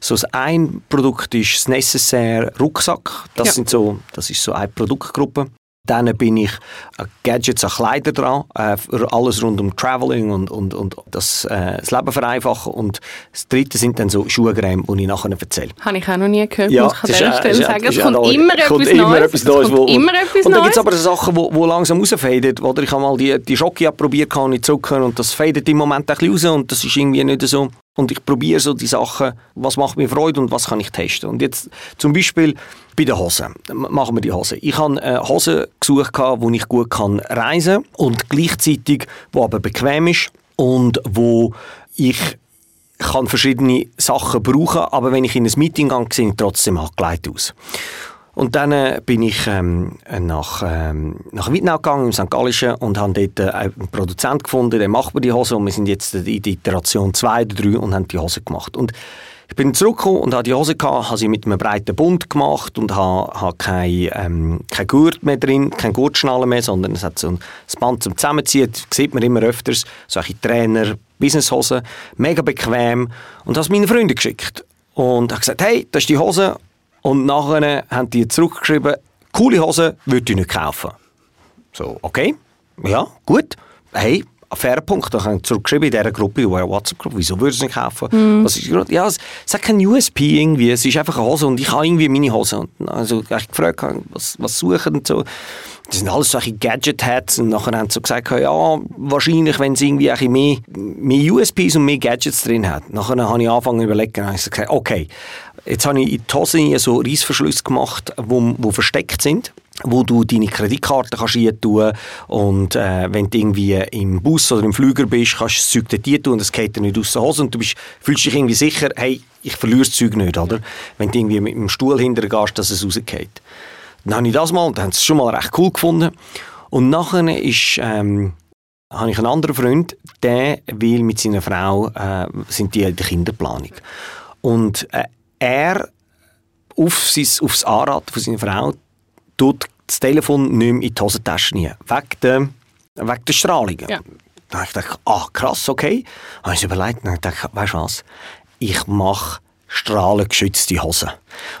So 0.00 0.14
das 0.14 0.24
ein 0.24 0.82
Produkt 0.88 1.34
ist 1.34 1.54
das 1.54 1.68
Necessaire 1.68 2.52
Rucksack. 2.60 3.24
Das, 3.34 3.48
ja. 3.48 3.52
sind 3.54 3.70
so, 3.70 3.98
das 4.12 4.28
ist 4.30 4.42
so 4.42 4.52
eine 4.52 4.68
Produktgruppe. 4.68 5.46
Dann 5.88 6.16
bin 6.16 6.36
ich 6.36 6.52
an 6.96 7.08
Gadgets, 7.24 7.64
an 7.64 7.70
Kleider 7.70 8.12
dran, 8.12 8.44
äh, 8.54 8.76
alles 9.10 9.42
rund 9.42 9.60
um 9.60 9.74
Traveling 9.74 10.30
und, 10.30 10.50
und, 10.50 10.74
und 10.74 10.96
das, 11.10 11.44
äh, 11.46 11.78
das 11.78 11.90
Leben 11.90 12.12
vereinfachen. 12.12 12.72
Und 12.72 13.00
das 13.32 13.48
dritte 13.48 13.78
sind 13.78 13.98
dann 13.98 14.08
so 14.08 14.28
Schuhcreme, 14.28 14.84
die 14.86 15.02
ich 15.02 15.08
nachher 15.08 15.30
erzähle. 15.30 15.70
Habe 15.80 15.98
ich 15.98 16.08
auch 16.08 16.16
noch 16.16 16.28
nie 16.28 16.46
gehört, 16.46 16.70
ja, 16.70 16.84
muss 16.84 16.92
ich 16.92 17.02
an 17.02 17.08
dieser 17.08 17.32
Stelle 17.32 17.54
sagen. 17.54 17.84
Es 17.88 17.98
kommt, 17.98 18.34
immer, 18.34 18.54
kommt 18.68 18.86
etwas 18.86 18.94
immer 18.94 19.20
etwas 19.20 19.44
Neues. 19.44 19.70
Wo, 19.70 19.86
immer 19.86 20.12
etwas 20.14 20.46
und 20.46 20.52
dann 20.52 20.62
gibt 20.62 20.76
es 20.76 20.78
aber 20.78 20.92
Sachen, 20.92 21.34
die 21.34 21.40
wo, 21.40 21.52
wo 21.52 21.66
langsam 21.66 21.98
rausfaden. 21.98 22.58
Oder 22.60 22.82
ich 22.82 22.92
habe 22.92 23.02
mal 23.02 23.16
die, 23.16 23.38
die 23.42 23.56
Schocke 23.56 23.90
probiert, 23.90 24.30
kann 24.30 24.52
ich 24.52 24.62
zurückhören 24.62 25.04
und 25.04 25.18
das 25.18 25.32
fadet 25.32 25.68
im 25.68 25.78
Moment 25.78 26.10
ein 26.10 26.16
bisschen 26.16 26.32
raus 26.32 26.44
und 26.56 26.70
das 26.70 26.84
ist 26.84 26.96
irgendwie 26.96 27.24
nicht 27.24 27.42
so 27.42 27.70
und 27.98 28.12
ich 28.12 28.24
probiere 28.24 28.60
so 28.60 28.74
die 28.74 28.86
Sachen, 28.86 29.32
was 29.56 29.76
macht 29.76 29.96
mir 29.96 30.08
Freude 30.08 30.40
und 30.40 30.52
was 30.52 30.66
kann 30.66 30.78
ich 30.78 30.92
testen. 30.92 31.28
Und 31.28 31.42
jetzt 31.42 31.68
zum 31.96 32.12
Beispiel 32.12 32.54
bei 32.94 33.02
den 33.02 33.18
Hosen. 33.18 33.56
Machen 33.72 34.16
wir 34.16 34.20
die 34.20 34.30
Hosen. 34.30 34.58
Ich 34.60 34.78
habe 34.78 35.02
eine 35.02 35.28
Hose 35.28 35.68
gesucht, 35.80 36.16
wo 36.16 36.48
ich 36.50 36.68
gut 36.68 36.90
kann 36.90 37.18
reisen 37.18 37.84
und 37.96 38.30
gleichzeitig, 38.30 39.08
wo 39.32 39.42
aber 39.42 39.58
bequem 39.58 40.06
ist 40.06 40.30
und 40.54 41.00
wo 41.10 41.52
ich 41.96 42.38
kann 42.98 43.26
verschiedene 43.26 43.86
Sachen 43.96 44.44
brauchen, 44.44 44.82
aber 44.82 45.10
wenn 45.10 45.24
ich 45.24 45.34
in 45.34 45.44
ein 45.44 45.52
Meeting 45.56 45.88
gehe, 45.88 46.06
sehe 46.12 46.28
ich 46.28 46.36
trotzdem 46.36 46.78
angelegt 46.78 47.28
aus. 47.28 47.52
Und 48.38 48.54
dann 48.54 48.70
äh, 48.70 49.00
bin 49.04 49.22
ich 49.22 49.48
ähm, 49.48 49.98
nach, 50.20 50.62
ähm, 50.64 51.16
nach 51.32 51.50
Wittnau 51.50 51.74
gegangen, 51.78 52.06
im 52.06 52.12
St. 52.12 52.30
Gallischen, 52.30 52.72
und 52.76 52.96
habe 52.96 53.12
dort 53.12 53.40
äh, 53.40 53.50
einen 53.50 53.88
Produzent 53.90 54.44
gefunden, 54.44 54.78
der 54.78 54.88
macht 54.88 55.12
mir 55.12 55.20
die 55.20 55.32
Hose. 55.32 55.56
Und 55.56 55.66
wir 55.66 55.72
sind 55.72 55.88
jetzt 55.88 56.14
in 56.14 56.24
der 56.24 56.52
Iteration 56.52 57.12
2 57.12 57.42
oder 57.42 57.56
3 57.56 57.78
und 57.78 57.94
haben 57.96 58.06
die 58.06 58.16
Hose 58.16 58.40
gemacht. 58.40 58.76
Und 58.76 58.92
ich 59.48 59.56
bin 59.56 59.74
zurückgekommen 59.74 60.20
und 60.20 60.34
habe 60.34 60.44
die 60.44 60.54
Hose 60.54 60.76
gehabt, 60.76 61.08
habe 61.08 61.18
sie 61.18 61.26
mit 61.26 61.46
einem 61.46 61.58
breiten 61.58 61.96
Bund 61.96 62.30
gemacht 62.30 62.78
und 62.78 62.94
habe, 62.94 63.40
habe 63.40 63.56
kein, 63.56 64.08
ähm, 64.12 64.60
kein 64.70 64.86
Gurt 64.86 65.20
mehr 65.24 65.36
drin, 65.36 65.70
kein 65.70 65.92
Gurtschnalle 65.92 66.46
mehr, 66.46 66.62
sondern 66.62 66.92
es 66.92 67.02
hat 67.02 67.18
so 67.18 67.30
ein 67.30 67.40
Band 67.80 68.04
zum 68.04 68.16
Zusammenziehen. 68.16 68.70
Das 68.70 68.86
sieht 68.96 69.14
man 69.14 69.24
immer 69.24 69.40
öfters. 69.40 69.84
Solche 70.06 70.40
Trainer, 70.40 70.94
Businesshosen, 71.18 71.82
mega 72.16 72.42
bequem. 72.42 73.08
Und 73.44 73.56
habe 73.56 73.62
es 73.62 73.68
meinen 73.68 73.88
Freunden 73.88 74.14
geschickt. 74.14 74.64
Und 74.94 75.32
habe 75.32 75.40
gesagt, 75.40 75.60
hey, 75.60 75.88
das 75.90 76.04
ist 76.04 76.08
die 76.08 76.18
Hose 76.18 76.54
und 77.08 77.24
nachher 77.24 77.84
haben 77.90 78.10
die 78.10 78.28
zurückgeschrieben, 78.28 78.96
coole 79.32 79.60
Hose 79.60 79.96
würde 80.04 80.30
ich 80.30 80.36
nicht 80.36 80.50
kaufen. 80.50 80.90
So, 81.72 81.96
okay, 82.02 82.34
ja, 82.84 83.06
gut. 83.24 83.56
Hey, 83.94 84.24
fairer 84.52 84.82
Punkt. 84.82 85.14
Da 85.14 85.24
haben 85.24 85.42
zurückgeschrieben 85.42 85.86
in 85.86 85.90
dieser 85.90 86.12
Gruppe, 86.12 86.42
in 86.42 86.50
der 86.50 86.68
WhatsApp-Gruppe, 86.68 87.16
wieso 87.16 87.40
würde 87.40 87.50
ich 87.50 87.56
es 87.56 87.62
nicht 87.62 87.74
kaufen? 87.74 88.08
Mm. 88.10 88.44
Was 88.44 88.58
ist, 88.58 88.66
ja, 88.90 89.06
es, 89.06 89.16
es 89.46 89.54
hat 89.54 89.62
kein 89.62 89.84
USP 89.84 90.38
irgendwie, 90.38 90.70
es 90.70 90.84
ist 90.84 90.98
einfach 90.98 91.16
eine 91.16 91.26
Hose 91.26 91.46
und 91.46 91.58
ich 91.58 91.72
habe 91.72 91.86
irgendwie 91.86 92.10
meine 92.10 92.30
Hose. 92.30 92.58
Und 92.58 92.88
also 92.90 93.22
ich 93.22 93.48
gefragt, 93.48 93.82
was, 94.10 94.36
was 94.38 94.58
suchen 94.58 94.96
und 94.96 95.06
so. 95.06 95.24
Das 95.88 96.00
sind 96.00 96.10
alles 96.10 96.32
solche 96.32 96.52
Gadget-Hats 96.52 97.38
und 97.38 97.48
nachher 97.48 97.78
haben 97.78 97.88
sie 97.88 97.94
so 97.94 98.02
gesagt, 98.02 98.30
ja, 98.30 98.78
wahrscheinlich, 98.98 99.58
wenn 99.58 99.72
es 99.72 99.80
irgendwie 99.80 100.10
ein 100.10 100.30
mehr, 100.30 100.58
mehr 100.76 101.32
USPs 101.32 101.76
und 101.76 101.86
mehr 101.86 101.96
Gadgets 101.96 102.44
drin 102.44 102.68
hat. 102.68 102.92
Nachher 102.92 103.16
habe 103.26 103.42
ich 103.42 103.48
angefangen 103.48 103.78
zu 103.78 103.84
überlegen 103.86 104.20
und 104.20 104.26
habe 104.26 104.36
gesagt, 104.36 104.68
okay, 104.68 105.08
Jetzt 105.68 105.84
habe 105.86 106.00
ich 106.00 106.12
in 106.12 106.24
die 106.26 106.34
Hose 106.34 106.78
so 106.78 107.00
Reissverschlüsse 107.00 107.62
gemacht, 107.62 108.12
wo, 108.16 108.54
wo 108.58 108.70
versteckt 108.70 109.22
sind 109.22 109.52
wo 109.84 110.02
du 110.02 110.24
deine 110.24 110.46
Kreditkarte 110.46 111.16
kannst 111.16 111.38
tun 111.62 111.92
und 112.26 112.74
äh, 112.74 113.12
wenn 113.12 113.30
du 113.30 113.38
irgendwie 113.38 113.74
im 113.92 114.20
Bus 114.20 114.50
oder 114.50 114.64
im 114.64 114.72
Flüger 114.72 115.06
bist, 115.06 115.36
kannst 115.38 115.56
du 115.56 115.80
das 115.80 115.88
Zeug 115.90 116.02
dort 116.04 116.24
tun 116.24 116.32
und 116.34 116.42
es 116.42 116.50
geht 116.50 116.74
dir 116.74 116.80
nicht 116.80 116.98
aus 116.98 117.12
der 117.12 117.22
Hose 117.22 117.42
und 117.42 117.54
du 117.54 117.58
bist, 117.58 117.76
fühlst 118.00 118.24
dich 118.24 118.34
irgendwie 118.34 118.54
sicher, 118.54 118.88
hey, 118.96 119.20
ich 119.42 119.56
verliere 119.56 119.80
das 119.80 119.92
Zeug 119.92 120.16
nicht, 120.16 120.36
oder? 120.36 120.60
Wenn 120.96 121.10
du 121.10 121.18
irgendwie 121.18 121.40
mit 121.40 121.54
dem 121.54 121.68
Stuhl 121.68 122.00
hinterher 122.00 122.28
gehst, 122.28 122.58
dass 122.58 122.70
es 122.70 122.84
rausgeht. 122.84 123.40
Dann 124.04 124.16
habe 124.16 124.26
ich 124.26 124.34
das 124.34 124.52
mal, 124.52 124.72
dann 124.72 124.84
haben 124.84 124.90
es 124.90 125.04
schon 125.04 125.18
mal 125.18 125.34
recht 125.34 125.56
cool 125.56 125.70
gefunden 125.70 126.10
und 126.70 126.90
nachher 126.90 127.40
ist, 127.40 127.78
ähm, 127.80 128.32
habe 128.92 129.10
ich 129.10 129.18
einen 129.18 129.26
anderen 129.26 129.54
Freund, 129.54 129.96
der 130.22 130.60
will 130.66 131.02
mit 131.02 131.20
seiner 131.20 131.42
Frau, 131.42 131.88
äh, 131.88 132.26
sind 132.48 132.74
die 132.74 132.82
in 132.82 132.96
der 132.96 133.06
Kinderplanung 133.06 133.72
und 134.40 134.88
äh, 134.92 135.04
er 135.38 135.88
auf 136.76 137.10
sein, 137.10 137.26
aufs 137.42 137.64
Anraten 137.64 138.12
von 138.12 138.22
seiner 138.22 138.38
Frau 138.38 138.72
tut 139.36 139.66
das 139.86 140.00
Telefon 140.00 140.56
nicht 140.56 140.72
mehr 140.72 140.88
in 140.88 140.94
die 140.94 141.00
Hosentasche 141.00 141.54
rein. 141.54 141.74
Wegen 141.86 142.08
der, 142.22 142.40
wegen 142.94 143.24
der 143.24 143.32
Strahlung. 143.32 143.78
Ja. 143.88 144.00
Da 144.50 144.58
habe 144.58 144.66
ich 144.66 144.72
gedacht, 144.72 145.00
ah, 145.04 145.26
krass, 145.32 145.68
okay. 145.68 146.04
Dann 146.42 146.44
habe 146.44 146.54
ich 146.54 146.64
überlegt 146.64 147.04
und 147.04 147.14
gedacht, 147.14 147.50
weißt 147.52 147.74
du 147.74 147.78
was, 147.78 148.04
ich 148.58 148.86
mache 148.86 149.40
strahlengeschützte 149.66 150.82
Hosen. 150.82 151.10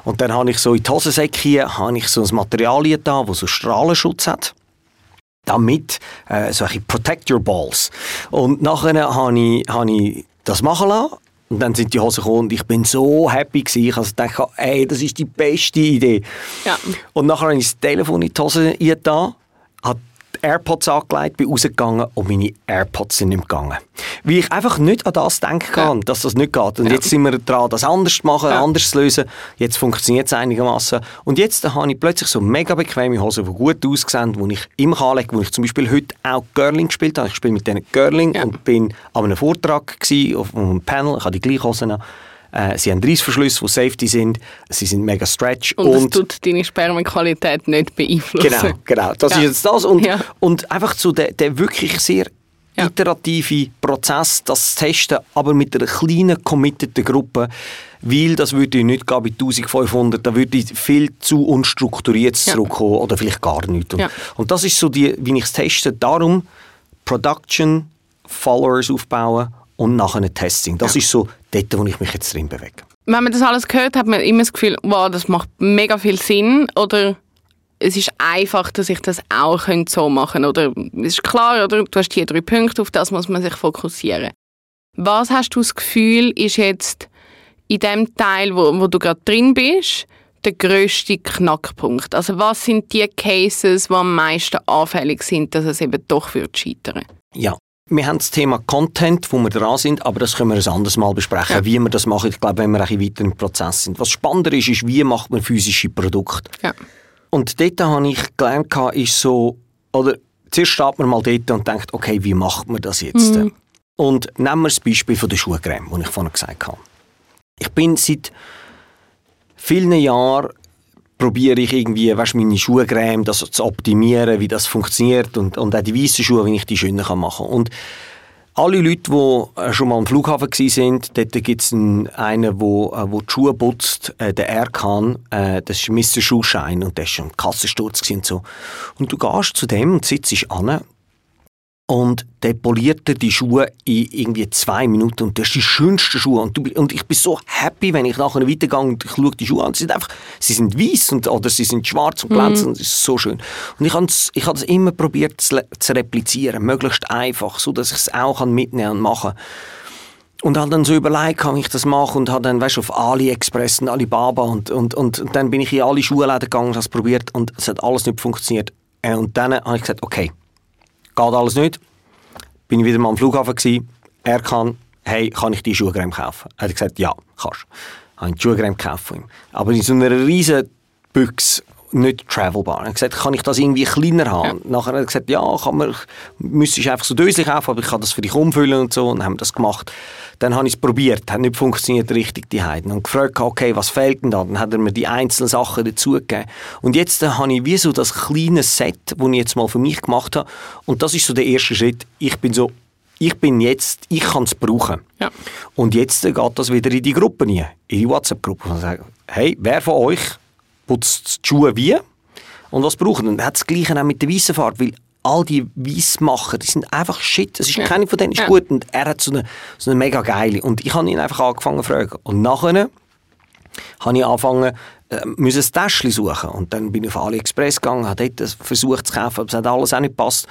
Und 0.04 0.20
dann 0.20 0.32
habe 0.32 0.50
ich 0.50 0.58
so 0.58 0.74
in 0.74 0.82
die 0.82 0.90
Hosensäcke 0.90 1.78
habe 1.78 1.98
ich 1.98 2.08
so 2.08 2.22
ein 2.22 2.34
Material 2.34 2.84
da, 2.98 3.22
das 3.24 3.38
so 3.38 3.46
Strahlenschutz 3.46 4.26
hat. 4.26 4.54
Damit, 5.44 5.98
äh, 6.28 6.52
so 6.52 6.64
ein 6.64 6.84
Protect 6.86 7.30
Your 7.30 7.40
Balls. 7.40 7.90
Und 8.30 8.62
nachher 8.62 9.14
habe 9.14 9.38
ich, 9.38 9.64
habe 9.68 9.90
ich 9.90 10.24
das 10.44 10.62
machen 10.62 10.88
lassen 10.88 11.16
und 11.48 11.60
dann 11.60 11.74
sind 11.74 11.94
die 11.94 12.00
Hosen 12.00 12.22
gekommen 12.22 12.38
und 12.40 12.52
ich 12.52 12.64
bin 12.64 12.84
so 12.84 13.30
happy 13.30 13.62
gewesen. 13.62 13.88
Ich 13.88 13.96
also 13.96 14.12
dachte, 14.14 14.46
ey, 14.56 14.86
das 14.86 15.00
ist 15.00 15.18
die 15.18 15.24
beste 15.24 15.80
Idee. 15.80 16.22
Ja. 16.64 16.78
Und 17.14 17.26
nachher 17.26 17.48
habe 17.48 17.56
ich 17.56 17.64
das 17.64 17.78
Telefon 17.78 18.22
in 18.22 18.32
die 18.32 18.40
Hose 18.40 18.74
getan, 18.74 19.34
habe 19.82 20.00
die 20.42 20.46
AirPods 20.46 20.88
angelegt, 20.88 21.36
bin 21.36 21.48
rausgegangen 21.48 22.06
und 22.14 22.28
meine 22.28 22.52
AirPods 22.66 23.18
sind 23.18 23.30
nicht 23.30 23.42
gegangen. 23.42 23.76
Weil 24.24 24.38
ich 24.38 24.52
einfach 24.52 24.78
nicht 24.78 25.06
an 25.06 25.12
das 25.12 25.40
denken 25.40 25.72
kann, 25.72 25.98
ja. 25.98 26.04
dass 26.04 26.22
das 26.22 26.34
nicht 26.34 26.52
geht. 26.52 26.80
Und 26.80 26.86
ja. 26.86 26.92
jetzt 26.92 27.10
sind 27.10 27.22
wir 27.22 27.38
dran, 27.38 27.70
das 27.70 27.84
anders 27.84 28.18
zu 28.18 28.26
machen, 28.26 28.50
ja. 28.50 28.62
anders 28.62 28.90
zu 28.90 29.00
lösen. 29.00 29.24
Jetzt 29.56 29.76
funktioniert 29.76 30.26
es 30.26 30.32
einigermaßen. 30.32 31.00
Und 31.24 31.38
jetzt 31.38 31.64
habe 31.74 31.90
ich 31.90 31.98
plötzlich 31.98 32.28
so 32.28 32.40
mega 32.40 32.74
bequeme 32.74 33.20
Hosen, 33.20 33.44
die 33.44 33.52
gut 33.52 33.84
aussehen, 33.84 34.32
die 34.32 34.54
ich 34.54 34.68
immer 34.76 35.00
anlege, 35.00 35.36
wo 35.36 35.40
ich 35.40 35.52
zum 35.52 35.62
Beispiel 35.62 35.90
heute 35.90 36.14
auch 36.22 36.44
Girling 36.54 36.88
gespielt 36.88 37.18
habe. 37.18 37.28
Ich 37.28 37.34
spiele 37.34 37.52
mit 37.52 37.66
denen 37.66 37.84
Girling 37.92 38.40
und 38.42 38.64
bin 38.64 38.94
an 39.14 39.24
einem 39.24 39.36
Vortrag 39.36 39.98
gewesen, 40.00 40.36
auf 40.36 40.54
einem 40.54 40.80
Panel. 40.80 41.16
Ich 41.18 41.24
habe 41.24 41.32
die 41.32 41.40
gleichen 41.40 41.64
Hosen 41.64 41.90
an. 41.92 42.02
Äh, 42.52 42.78
sie 42.78 42.90
haben 42.90 43.02
Reissverschlüsse, 43.02 43.60
die 43.60 43.68
Safety 43.68 44.06
sind. 44.06 44.38
Sie 44.70 44.86
sind 44.86 45.02
mega 45.02 45.26
stretch. 45.26 45.74
Und, 45.76 45.86
und 45.86 46.14
das 46.14 46.20
tut 46.20 46.46
deine 46.46 46.64
Spermenqualität 46.64 47.68
nicht 47.68 47.94
beeinflussen. 47.94 48.48
Genau, 48.48 48.74
genau. 48.84 49.12
Das 49.18 49.32
ja. 49.32 49.38
ist 49.38 49.44
jetzt 49.44 49.64
das. 49.64 49.84
Und, 49.84 50.04
ja. 50.04 50.20
und 50.40 50.70
einfach 50.70 50.94
so 50.94 51.12
der, 51.12 51.32
der 51.32 51.58
wirklich 51.58 51.98
sehr 52.00 52.26
ja. 52.78 52.86
iterative 52.86 53.70
Prozess, 53.80 54.42
das 54.44 54.74
Testen, 54.74 55.18
aber 55.34 55.52
mit 55.52 55.74
einer 55.74 55.86
kleinen, 55.86 56.42
committeden 56.42 57.04
Gruppe, 57.04 57.48
weil 58.00 58.36
das 58.36 58.52
würde 58.52 58.78
ich 58.78 58.84
nicht 58.84 59.06
gehen 59.06 59.22
bei 59.22 59.30
1500, 59.30 60.24
da 60.24 60.34
würde 60.34 60.56
ich 60.56 60.72
viel 60.78 61.10
zu 61.18 61.44
unstrukturiert 61.44 62.36
ja. 62.46 62.52
zurückkommen 62.52 62.94
oder 62.94 63.16
vielleicht 63.16 63.40
gar 63.40 63.66
nicht. 63.66 63.92
Und, 63.92 64.00
ja. 64.00 64.10
und 64.36 64.50
das 64.50 64.64
ist 64.64 64.78
so, 64.78 64.88
die, 64.88 65.14
wie 65.18 65.36
ich 65.36 65.44
es 65.44 65.52
teste, 65.52 65.92
darum 65.92 66.46
Production, 67.04 67.86
Followers 68.26 68.90
aufbauen 68.90 69.48
und 69.76 69.96
nachher 69.96 70.22
ein 70.22 70.34
Testing. 70.34 70.76
Das 70.78 70.94
ja. 70.94 70.98
ist 70.98 71.10
so 71.10 71.28
dort, 71.50 71.78
wo 71.78 71.84
ich 71.86 72.00
mich 72.00 72.12
jetzt 72.12 72.32
drin 72.34 72.48
bewege. 72.48 72.84
Wenn 73.06 73.24
man 73.24 73.32
das 73.32 73.42
alles 73.42 73.64
hört, 73.70 73.96
hat 73.96 74.06
man 74.06 74.20
immer 74.20 74.40
das 74.40 74.52
Gefühl, 74.52 74.76
wow, 74.82 75.10
das 75.10 75.28
macht 75.28 75.48
mega 75.58 75.98
viel 75.98 76.18
Sinn 76.18 76.66
oder 76.76 77.16
es 77.78 77.96
ist 77.96 78.10
einfach, 78.18 78.70
dass 78.70 78.88
ich 78.88 79.00
das 79.00 79.20
auch 79.28 79.66
so 79.88 80.08
machen 80.08 80.42
könnte. 80.42 80.48
Oder 80.48 80.72
es 81.04 81.14
ist 81.14 81.22
klar, 81.22 81.64
oder? 81.64 81.84
du 81.84 81.98
hast 81.98 82.12
hier 82.12 82.26
drei 82.26 82.40
Punkte, 82.40 82.82
auf 82.82 82.90
das 82.90 83.10
muss 83.10 83.28
man 83.28 83.42
sich 83.42 83.54
fokussieren. 83.54 84.32
Was 84.96 85.30
hast 85.30 85.50
du 85.50 85.60
das 85.60 85.74
Gefühl, 85.74 86.30
ist 86.30 86.56
jetzt 86.56 87.08
in 87.68 87.78
dem 87.78 88.14
Teil, 88.16 88.54
wo, 88.54 88.78
wo 88.80 88.88
du 88.88 88.98
gerade 88.98 89.20
drin 89.24 89.54
bist, 89.54 90.06
der 90.44 90.52
grösste 90.52 91.18
Knackpunkt? 91.18 92.14
Also 92.14 92.38
was 92.38 92.64
sind 92.64 92.92
die 92.92 93.06
Cases, 93.06 93.86
die 93.86 93.94
am 93.94 94.14
meisten 94.14 94.58
anfällig 94.66 95.22
sind, 95.22 95.54
dass 95.54 95.64
es 95.64 95.80
eben 95.80 96.02
doch 96.08 96.34
wird 96.34 96.58
scheitern? 96.58 97.04
Ja, 97.34 97.56
wir 97.90 98.06
haben 98.06 98.18
das 98.18 98.30
Thema 98.30 98.58
Content, 98.58 99.32
wo 99.32 99.38
wir 99.38 99.50
dran 99.50 99.78
sind, 99.78 100.04
aber 100.04 100.20
das 100.20 100.36
können 100.36 100.50
wir 100.50 100.56
ein 100.56 100.72
anderes 100.72 100.96
Mal 100.96 101.14
besprechen, 101.14 101.56
ja. 101.56 101.64
wie 101.64 101.78
wir 101.78 101.88
das 101.88 102.06
machen. 102.06 102.30
Ich 102.30 102.40
glaube, 102.40 102.58
wenn 102.58 102.70
wir 102.70 102.80
ein 102.80 103.00
weiter 103.00 103.24
im 103.24 103.36
Prozess 103.36 103.84
sind. 103.84 103.98
Was 103.98 104.10
spannender 104.10 104.52
ist, 104.52 104.68
ist, 104.68 104.86
wie 104.86 105.04
macht 105.04 105.30
man 105.30 105.42
physische 105.42 105.88
Produkte. 105.88 106.50
Ja. 106.62 106.74
Und 107.30 107.60
dort 107.60 107.80
habe 107.80 108.08
ich 108.08 108.36
gelernt, 108.36 108.74
ist 108.94 109.20
so, 109.20 109.56
oder 109.92 110.16
zuerst 110.50 110.72
steht 110.72 110.98
man 110.98 111.08
mal 111.08 111.22
dort 111.22 111.50
und 111.50 111.68
denkt, 111.68 111.92
okay, 111.92 112.22
wie 112.22 112.34
macht 112.34 112.68
man 112.68 112.80
das 112.80 113.00
jetzt? 113.00 113.34
Mhm. 113.34 113.52
Und 113.96 114.28
nehmen 114.38 114.62
wir 114.62 114.68
das 114.68 114.80
Beispiel 114.80 115.16
von 115.16 115.28
der 115.28 115.36
Schuhcreme, 115.36 115.88
das 115.90 116.00
ich 116.00 116.06
vorhin 116.06 116.32
gesagt 116.32 116.66
habe. 116.66 116.78
Ich 117.58 117.70
bin 117.72 117.96
seit 117.96 118.32
vielen 119.56 119.92
Jahren 119.92 120.50
probiere 121.18 121.60
ich 121.60 121.72
irgendwie, 121.72 122.16
weißt, 122.16 122.36
meine 122.36 122.56
Schuhcreme 122.56 123.24
das 123.24 123.38
zu 123.38 123.64
optimieren, 123.64 124.40
wie 124.40 124.48
das 124.48 124.66
funktioniert 124.66 125.36
und, 125.36 125.58
und 125.58 125.74
auch 125.74 125.82
die 125.82 125.94
weißen 125.94 126.24
Schuhe, 126.24 126.46
wie 126.46 126.54
ich 126.54 126.64
die 126.64 126.76
schöner 126.76 127.14
machen 127.16 127.46
kann. 127.46 127.54
Und 127.54 127.70
alle 128.54 128.80
Leute, 128.80 129.10
die 129.10 129.60
äh, 129.60 129.72
schon 129.72 129.88
mal 129.88 129.98
am 129.98 130.06
Flughafen 130.06 130.48
waren, 130.48 131.00
dort 131.14 131.32
gibt 131.32 131.62
es 131.62 131.72
einen, 131.72 132.42
der, 132.42 132.60
wo, 132.60 132.92
äh, 132.92 133.10
wo 133.10 133.20
die 133.20 133.32
Schuhe 133.32 133.54
putzt, 133.54 134.14
äh, 134.18 134.32
der 134.34 134.48
Erkan, 134.48 135.18
äh, 135.30 135.62
das 135.62 135.80
ist 135.80 135.90
Mr. 135.90 136.20
Schuhschein 136.20 136.82
und 136.82 136.98
der 136.98 137.04
war 137.04 137.06
schon 137.06 137.26
im 137.26 137.36
Kassensturz 137.36 138.08
und 138.10 138.24
so. 138.24 138.42
Und 138.98 139.12
du 139.12 139.16
gehst 139.16 139.56
zu 139.56 139.66
dem 139.66 139.94
und 139.94 140.04
sitzt 140.04 140.50
an 140.50 140.80
und 141.90 142.26
der 142.42 142.52
polierte 142.52 143.14
die 143.14 143.32
Schuhe 143.32 143.72
in 143.84 144.06
irgendwie 144.10 144.50
zwei 144.50 144.86
Minuten 144.86 145.22
und 145.22 145.38
das 145.38 145.46
ist 145.46 145.54
die 145.54 145.62
schönsten 145.62 146.18
Schuhe 146.18 146.42
und, 146.42 146.54
du, 146.54 146.62
und 146.74 146.92
ich 146.92 147.06
bin 147.06 147.16
so 147.16 147.40
happy, 147.46 147.94
wenn 147.94 148.04
ich 148.04 148.18
nachher 148.18 148.46
weitergehe 148.46 148.78
und 148.78 149.02
ich 149.02 149.10
schaue 149.10 149.30
die 149.30 149.46
Schuhe 149.46 149.64
an, 149.64 149.72
sie 149.72 149.84
sind 149.84 149.92
einfach, 149.92 150.10
sie 150.38 150.52
sind 150.52 150.78
weiß 150.78 151.12
und, 151.12 151.26
oder 151.28 151.48
sie 151.48 151.64
sind 151.64 151.86
schwarz 151.86 152.24
und 152.24 152.30
glänzend 152.30 152.68
mhm. 152.68 152.72
es 152.72 152.80
ist 152.80 153.02
so 153.02 153.16
schön. 153.16 153.38
Und 153.78 153.86
ich 153.86 153.94
habe 153.94 154.06
ich 154.06 154.44
das 154.44 154.62
immer 154.64 154.92
probiert 154.92 155.40
zu, 155.40 155.64
zu, 155.78 155.94
replizieren, 155.94 156.62
möglichst 156.62 157.10
einfach, 157.10 157.58
so 157.58 157.72
dass 157.72 157.90
ich 157.90 157.96
es 157.96 158.12
auch 158.12 158.44
mitnehmen 158.44 158.90
und 158.90 159.00
machen 159.00 159.32
und 160.42 160.58
habe 160.58 160.70
dann 160.70 160.84
so 160.84 160.94
überlegt, 160.94 161.40
kann 161.40 161.56
ich 161.56 161.68
das 161.68 161.86
machen 161.86 162.18
und 162.18 162.30
habe 162.30 162.42
dann, 162.42 162.60
weißt, 162.60 162.78
auf 162.78 162.94
AliExpress 162.94 163.80
und 163.80 163.88
Alibaba 163.88 164.42
und, 164.42 164.70
und, 164.70 164.92
und, 164.92 165.20
und 165.20 165.34
dann 165.34 165.50
bin 165.50 165.62
ich 165.62 165.72
in 165.72 165.80
alle 165.80 166.02
Schuhläden 166.02 166.40
gegangen 166.40 166.66
und 166.66 166.74
habe 166.74 166.80
es 166.80 166.88
probiert 166.88 167.34
und 167.34 167.50
es 167.56 167.66
hat 167.66 167.82
alles 167.82 168.04
nicht 168.04 168.20
funktioniert. 168.20 168.74
Äh, 169.00 169.14
und 169.14 169.36
dann 169.36 169.54
habe 169.54 169.76
ich 169.76 169.82
gesagt, 169.82 170.02
okay, 170.02 170.30
geht 171.18 171.34
alles 171.34 171.54
nicht. 171.56 171.80
Bin 172.68 172.80
ich 172.80 172.86
wieder 172.86 172.98
mal 172.98 173.08
am 173.10 173.16
Flughafen 173.16 173.54
gewesen. 173.54 173.88
Er 174.22 174.40
kann, 174.40 174.78
hey, 175.04 175.30
kann 175.30 175.52
ich 175.52 175.62
die 175.62 175.74
Schuhcreme 175.74 176.12
kaufen? 176.12 176.48
Er 176.56 176.64
hat 176.64 176.72
gesagt, 176.72 176.98
ja, 176.98 177.12
kannst. 177.36 177.66
Habe 178.16 178.30
ich 178.30 178.36
die 178.36 178.42
Schuhcreme 178.42 178.76
gekauft 178.76 179.04
von 179.04 179.16
ihm. 179.18 179.24
Aber 179.52 179.72
in 179.72 179.82
so 179.82 179.94
einer 179.94 180.10
riesen 180.10 180.68
Büchse 181.12 181.62
nicht 181.92 182.28
travelbar. 182.28 182.80
Er 182.80 182.86
hat 182.86 182.94
gesagt, 182.94 183.14
kann 183.14 183.34
ich 183.34 183.42
das 183.42 183.58
irgendwie 183.58 183.84
kleiner 183.84 184.30
haben? 184.30 184.60
Ja. 184.64 184.70
Nachher 184.70 184.92
hat 184.92 184.96
er 184.96 185.06
gesagt, 185.06 185.30
ja, 185.30 185.42
kann 185.62 185.76
man, 185.76 185.94
müsste 186.38 186.80
ich 186.80 186.90
einfach 186.90 187.04
so 187.04 187.14
Döschen 187.14 187.44
kaufen, 187.44 187.70
aber 187.70 187.80
ich 187.80 187.86
kann 187.86 188.00
das 188.00 188.12
für 188.12 188.20
dich 188.20 188.34
umfüllen 188.34 188.80
und 188.80 188.92
so. 188.92 189.08
Und 189.08 189.24
haben 189.24 189.36
das 189.36 189.52
gemacht. 189.52 189.92
Dann 190.38 190.54
habe 190.54 190.68
ich 190.68 190.74
es 190.74 190.80
probiert, 190.80 191.30
hat 191.30 191.40
nicht 191.40 191.56
funktioniert 191.56 192.10
richtig, 192.10 192.48
die 192.50 192.62
Heiden. 192.62 192.92
Und 192.92 193.04
gefragt, 193.04 193.40
okay, 193.40 193.74
was 193.74 193.88
fehlt 193.88 194.22
denn 194.22 194.30
da? 194.30 194.44
Dann 194.44 194.58
hat 194.58 194.72
er 194.72 194.78
mir 194.78 194.92
die 194.92 195.06
einzelnen 195.06 195.48
Sachen 195.48 195.84
dazugegeben. 195.84 196.46
Und 196.80 196.94
jetzt 196.94 197.22
äh, 197.22 197.28
habe 197.28 197.52
ich 197.52 197.64
wie 197.64 197.76
so 197.76 197.92
das 197.92 198.14
kleine 198.14 198.62
Set, 198.62 198.98
das 199.16 199.28
ich 199.28 199.34
jetzt 199.34 199.56
mal 199.56 199.68
für 199.68 199.78
mich 199.78 200.00
gemacht 200.00 200.36
habe. 200.36 200.48
Und 200.84 201.02
das 201.02 201.14
ist 201.14 201.26
so 201.26 201.32
der 201.32 201.44
erste 201.44 201.74
Schritt. 201.74 202.06
Ich 202.18 202.38
bin 202.38 202.52
so, 202.52 202.70
ich 203.18 203.36
bin 203.38 203.60
jetzt, 203.60 204.04
ich 204.08 204.20
kann 204.20 204.44
es 204.44 204.54
brauchen. 204.54 205.00
Ja. 205.18 205.30
Und 205.74 205.94
jetzt 205.94 206.24
äh, 206.24 206.32
geht 206.32 206.58
das 206.58 206.72
wieder 206.72 206.90
in 206.90 207.02
die 207.02 207.12
Gruppe 207.12 207.46
rein, 207.46 207.66
in 207.88 207.98
die 207.98 208.08
WhatsApp-Gruppe. 208.08 208.68
Und 208.68 208.80
sage, 208.80 209.04
hey, 209.26 209.56
wer 209.60 209.80
von 209.80 209.94
euch 209.94 210.20
putzt 210.88 211.44
die 211.44 211.48
Schuhe 211.48 211.76
wie? 211.76 211.96
Und 212.70 212.82
was 212.82 212.96
braucht 212.96 213.22
er? 213.22 213.28
Und 213.28 213.38
er 213.38 213.46
hat 213.46 213.54
das 213.54 213.66
Gleiche 213.66 213.98
auch 213.98 214.04
mit 214.04 214.20
der 214.20 214.28
weißen 214.28 214.54
Farbe, 214.54 214.80
weil 214.80 214.92
all 215.22 215.44
die 215.44 215.66
Weissmacher, 215.74 216.58
die 216.58 216.66
sind 216.66 216.92
einfach 216.92 217.20
shit. 217.20 217.60
Es 217.60 217.68
ist 217.68 217.76
ja. 217.76 217.84
keine 217.84 218.06
von 218.06 218.16
denen 218.16 218.32
ist 218.32 218.40
ja. 218.40 218.46
gut. 218.46 218.70
Und 218.70 218.86
er 218.92 219.06
hat 219.06 219.20
so 219.20 219.30
eine, 219.30 219.44
so 219.78 219.90
eine 219.90 219.98
mega 219.98 220.22
geile. 220.22 220.62
Und 220.62 220.84
ich 220.84 220.94
habe 220.94 221.08
ihn 221.08 221.18
einfach 221.18 221.40
angefangen 221.40 221.78
zu 221.78 221.84
fragen. 221.84 222.18
Und 222.22 222.42
nachher 222.42 222.88
habe 224.00 224.18
ich 224.18 224.24
angefangen, 224.24 224.76
äh, 225.10 225.20
müssen 225.36 225.62
ein 225.62 225.72
Täschchen 225.72 226.10
suchen. 226.10 226.50
Und 226.50 226.72
dann 226.72 226.92
bin 226.92 227.04
ich 227.04 227.14
auf 227.14 227.22
AliExpress 227.22 227.80
gegangen, 227.80 228.06
habe 228.06 228.30
dort 228.30 228.56
versucht 228.60 229.06
zu 229.06 229.12
kaufen, 229.14 229.40
aber 229.40 229.48
es 229.48 229.54
hat 229.54 229.66
alles 229.66 229.94
auch 229.94 230.00
nicht 230.00 230.16
gepasst. 230.16 230.46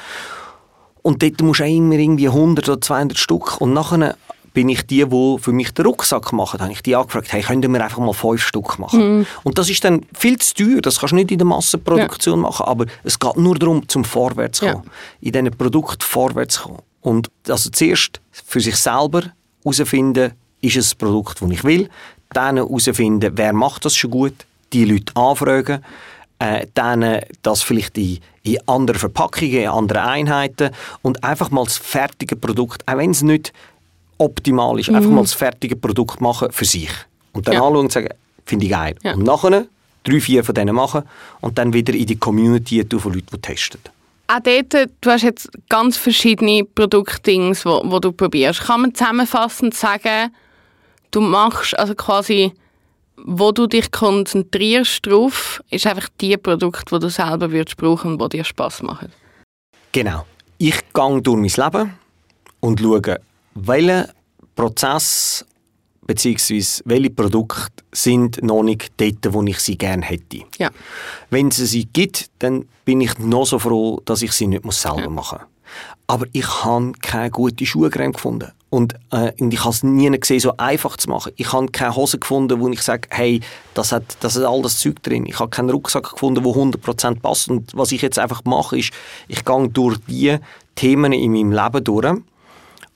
Und 1.02 1.24
dort 1.24 1.42
musst 1.42 1.62
du 1.62 1.66
immer 1.66 1.96
irgendwie 1.96 2.28
100 2.28 2.68
oder 2.68 2.82
200 2.82 3.18
Stück. 3.18 3.62
Und 3.62 3.74
nachher 3.74 4.16
bin 4.58 4.70
ich 4.70 4.88
die, 4.88 5.06
die 5.06 5.38
für 5.40 5.52
mich 5.52 5.72
den 5.72 5.86
Rucksack 5.86 6.34
machen. 6.34 6.58
Da 6.58 6.64
habe 6.64 6.74
ich 6.74 6.82
die 6.82 6.96
angefragt, 6.96 7.32
hey, 7.32 7.44
können 7.44 7.72
wir 7.72 7.84
einfach 7.84 8.00
mal 8.00 8.12
fünf 8.12 8.42
Stück 8.42 8.80
machen? 8.80 9.20
Mhm. 9.20 9.26
Und 9.44 9.60
das 9.60 9.70
ist 9.70 9.84
dann 9.84 10.04
viel 10.18 10.40
zu 10.40 10.56
teuer, 10.56 10.82
das 10.82 10.98
kannst 10.98 11.12
du 11.12 11.16
nicht 11.18 11.30
in 11.30 11.38
der 11.38 11.46
Massenproduktion 11.46 12.40
ja. 12.40 12.42
machen, 12.42 12.66
aber 12.66 12.88
es 13.04 13.20
geht 13.20 13.38
nur 13.38 13.54
darum, 13.54 13.88
zum 13.88 14.04
Vorwärts 14.04 14.58
zu 14.58 14.66
kommen, 14.66 14.90
ja. 15.22 15.28
in 15.28 15.32
diesen 15.32 15.52
Produkt 15.52 16.04
vorwärts 16.04 16.56
zu 16.56 16.64
kommen. 16.64 16.80
Und 17.02 17.30
also 17.48 17.70
zuerst 17.70 18.20
für 18.32 18.60
sich 18.60 18.78
selber 18.78 19.26
herausfinden, 19.64 20.32
ist 20.62 20.76
es 20.76 20.94
ein 20.96 20.98
Produkt, 20.98 21.40
das 21.40 21.52
ich 21.52 21.64
will, 21.64 21.88
dann 22.32 22.56
herausfinden, 22.56 23.34
wer 23.36 23.54
macht 23.54 23.86
das 23.86 23.96
schon 23.96 24.10
gut, 24.10 24.34
die 24.74 24.86
Leute 24.86 25.16
anfragen, 25.16 25.86
äh, 26.40 26.66
dann 26.74 27.20
das 27.44 27.62
vielleicht 27.62 27.96
in, 28.00 28.18
in 28.42 28.58
anderen 28.68 29.00
Verpackungen, 29.00 29.54
in 29.54 29.70
anderen 29.70 30.02
Einheiten 30.02 30.72
und 31.04 31.24
einfach 31.24 31.52
mal 31.52 31.64
das 31.64 31.78
fertige 31.78 32.36
Produkt, 32.36 32.88
auch 32.88 32.98
wenn 32.98 33.12
es 33.12 33.22
nicht 33.22 33.54
optimal 34.18 34.80
ist, 34.80 34.90
mhm. 34.90 34.96
einfach 34.96 35.10
mal 35.10 35.22
das 35.22 35.34
fertige 35.34 35.76
Produkt 35.76 36.22
machen 36.22 36.50
für 36.52 36.66
sich. 36.66 36.90
Und 37.34 37.48
dann 37.48 37.56
ja. 37.56 37.62
anschauen 37.62 37.86
und 37.86 37.92
sagen, 37.92 38.10
finde 38.46 38.66
ich 38.66 38.72
geil. 38.72 38.96
Ja. 39.04 39.14
Und 39.14 39.24
nachher 39.24 39.68
drei, 40.04 40.20
vier 40.20 40.44
von 40.44 40.56
denen 40.56 40.76
machen 40.76 41.04
und 41.42 41.58
dann 41.58 41.74
wieder 41.74 41.94
in 41.94 42.06
die 42.06 42.18
Community 42.18 42.84
von 42.98 43.14
Leuten, 43.14 43.28
die 43.34 43.42
testen. 43.42 43.82
Auch 44.28 44.40
dort, 44.42 44.90
du 45.02 45.10
hast 45.10 45.24
jetzt 45.24 45.50
ganz 45.70 45.96
verschiedene 45.96 46.64
Produktdings, 46.64 47.66
wo, 47.66 47.82
wo 47.86 48.00
du 48.00 48.12
probierst. 48.12 48.62
Kann 48.62 48.82
man 48.82 48.94
zusammenfassend 48.94 49.74
sagen, 49.74 50.34
du 51.12 51.22
machst 51.22 51.78
also 51.80 51.96
quasi, 51.96 52.52
wo 53.16 53.52
du 53.52 53.68
dich 53.68 53.90
konzentrierst 53.92 55.06
drauf, 55.06 55.62
ist 55.70 55.88
einfach 55.88 56.10
die 56.20 56.36
Produkt, 56.36 56.92
wo 56.92 56.98
du 56.98 57.10
selber 57.10 57.52
würdest 57.52 57.78
brauchen 57.78 58.14
und 58.20 58.34
die 58.34 58.38
dir 58.38 58.44
Spaß 58.44 58.84
machen. 58.84 59.12
Genau. 59.94 60.26
Ich 60.58 60.80
gehe 60.94 61.22
durch 61.22 61.58
mein 61.58 61.72
Leben 61.72 61.94
und 62.60 62.80
schaue, 62.82 63.20
welcher 63.66 64.10
Prozess 64.56 65.46
bzw. 66.06 66.82
welche 66.86 67.10
Produkte 67.10 67.84
sind 67.92 68.42
noch 68.42 68.64
nicht 68.64 68.92
dort, 68.98 69.34
wo 69.34 69.44
ich 69.44 69.60
sie 69.60 69.78
gerne 69.78 70.06
hätte. 70.06 70.44
Ja. 70.58 70.70
Wenn 71.30 71.50
es 71.50 71.58
sie 71.58 71.86
gibt, 71.86 72.30
dann 72.40 72.66
bin 72.86 73.02
ich 73.02 73.18
noch 73.20 73.46
so 73.46 73.60
froh, 73.60 74.02
dass 74.06 74.22
ich 74.22 74.32
sie 74.32 74.48
nicht 74.48 74.72
selber 74.72 75.02
ja. 75.02 75.10
machen 75.10 75.40
muss. 75.40 75.48
Aber 76.08 76.26
ich 76.32 76.64
habe 76.64 76.94
keine 77.02 77.30
gute 77.30 77.66
Schuhcreme 77.66 78.14
gefunden. 78.14 78.52
Und, 78.70 78.96
äh, 79.12 79.32
und 79.40 79.54
ich 79.54 79.60
habe 79.60 79.72
es 79.72 79.84
nie 79.84 80.10
gesehen, 80.10 80.40
so 80.40 80.56
einfach 80.58 80.98
zu 80.98 81.10
machen. 81.10 81.32
Ich 81.36 81.54
habe 81.54 81.68
keine 81.68 81.96
Hose 81.96 82.20
gefunden, 82.20 82.60
wo 82.60 82.68
ich 82.70 82.82
sage, 82.82 83.08
hey, 83.12 83.42
das 83.74 83.92
hat, 83.92 84.18
das 84.22 84.36
hat 84.36 84.44
all 84.44 84.62
das 84.62 84.80
Zeug 84.80 85.02
drin. 85.04 85.26
Ich 85.26 85.40
habe 85.40 85.50
keinen 85.50 85.70
Rucksack 85.70 86.12
gefunden, 86.12 86.44
der 86.44 86.54
100% 86.54 87.20
passt. 87.22 87.50
Und 87.50 87.76
was 87.76 87.92
ich 87.92 88.02
jetzt 88.02 88.20
einfach 88.20 88.44
mache, 88.44 88.78
ist, 88.80 88.92
ich 89.28 89.44
gehe 89.44 89.70
durch 89.70 89.98
die 90.08 90.38
Themen 90.76 91.14
in 91.14 91.32
meinem 91.32 91.52
Leben 91.52 91.84
durch 91.84 92.18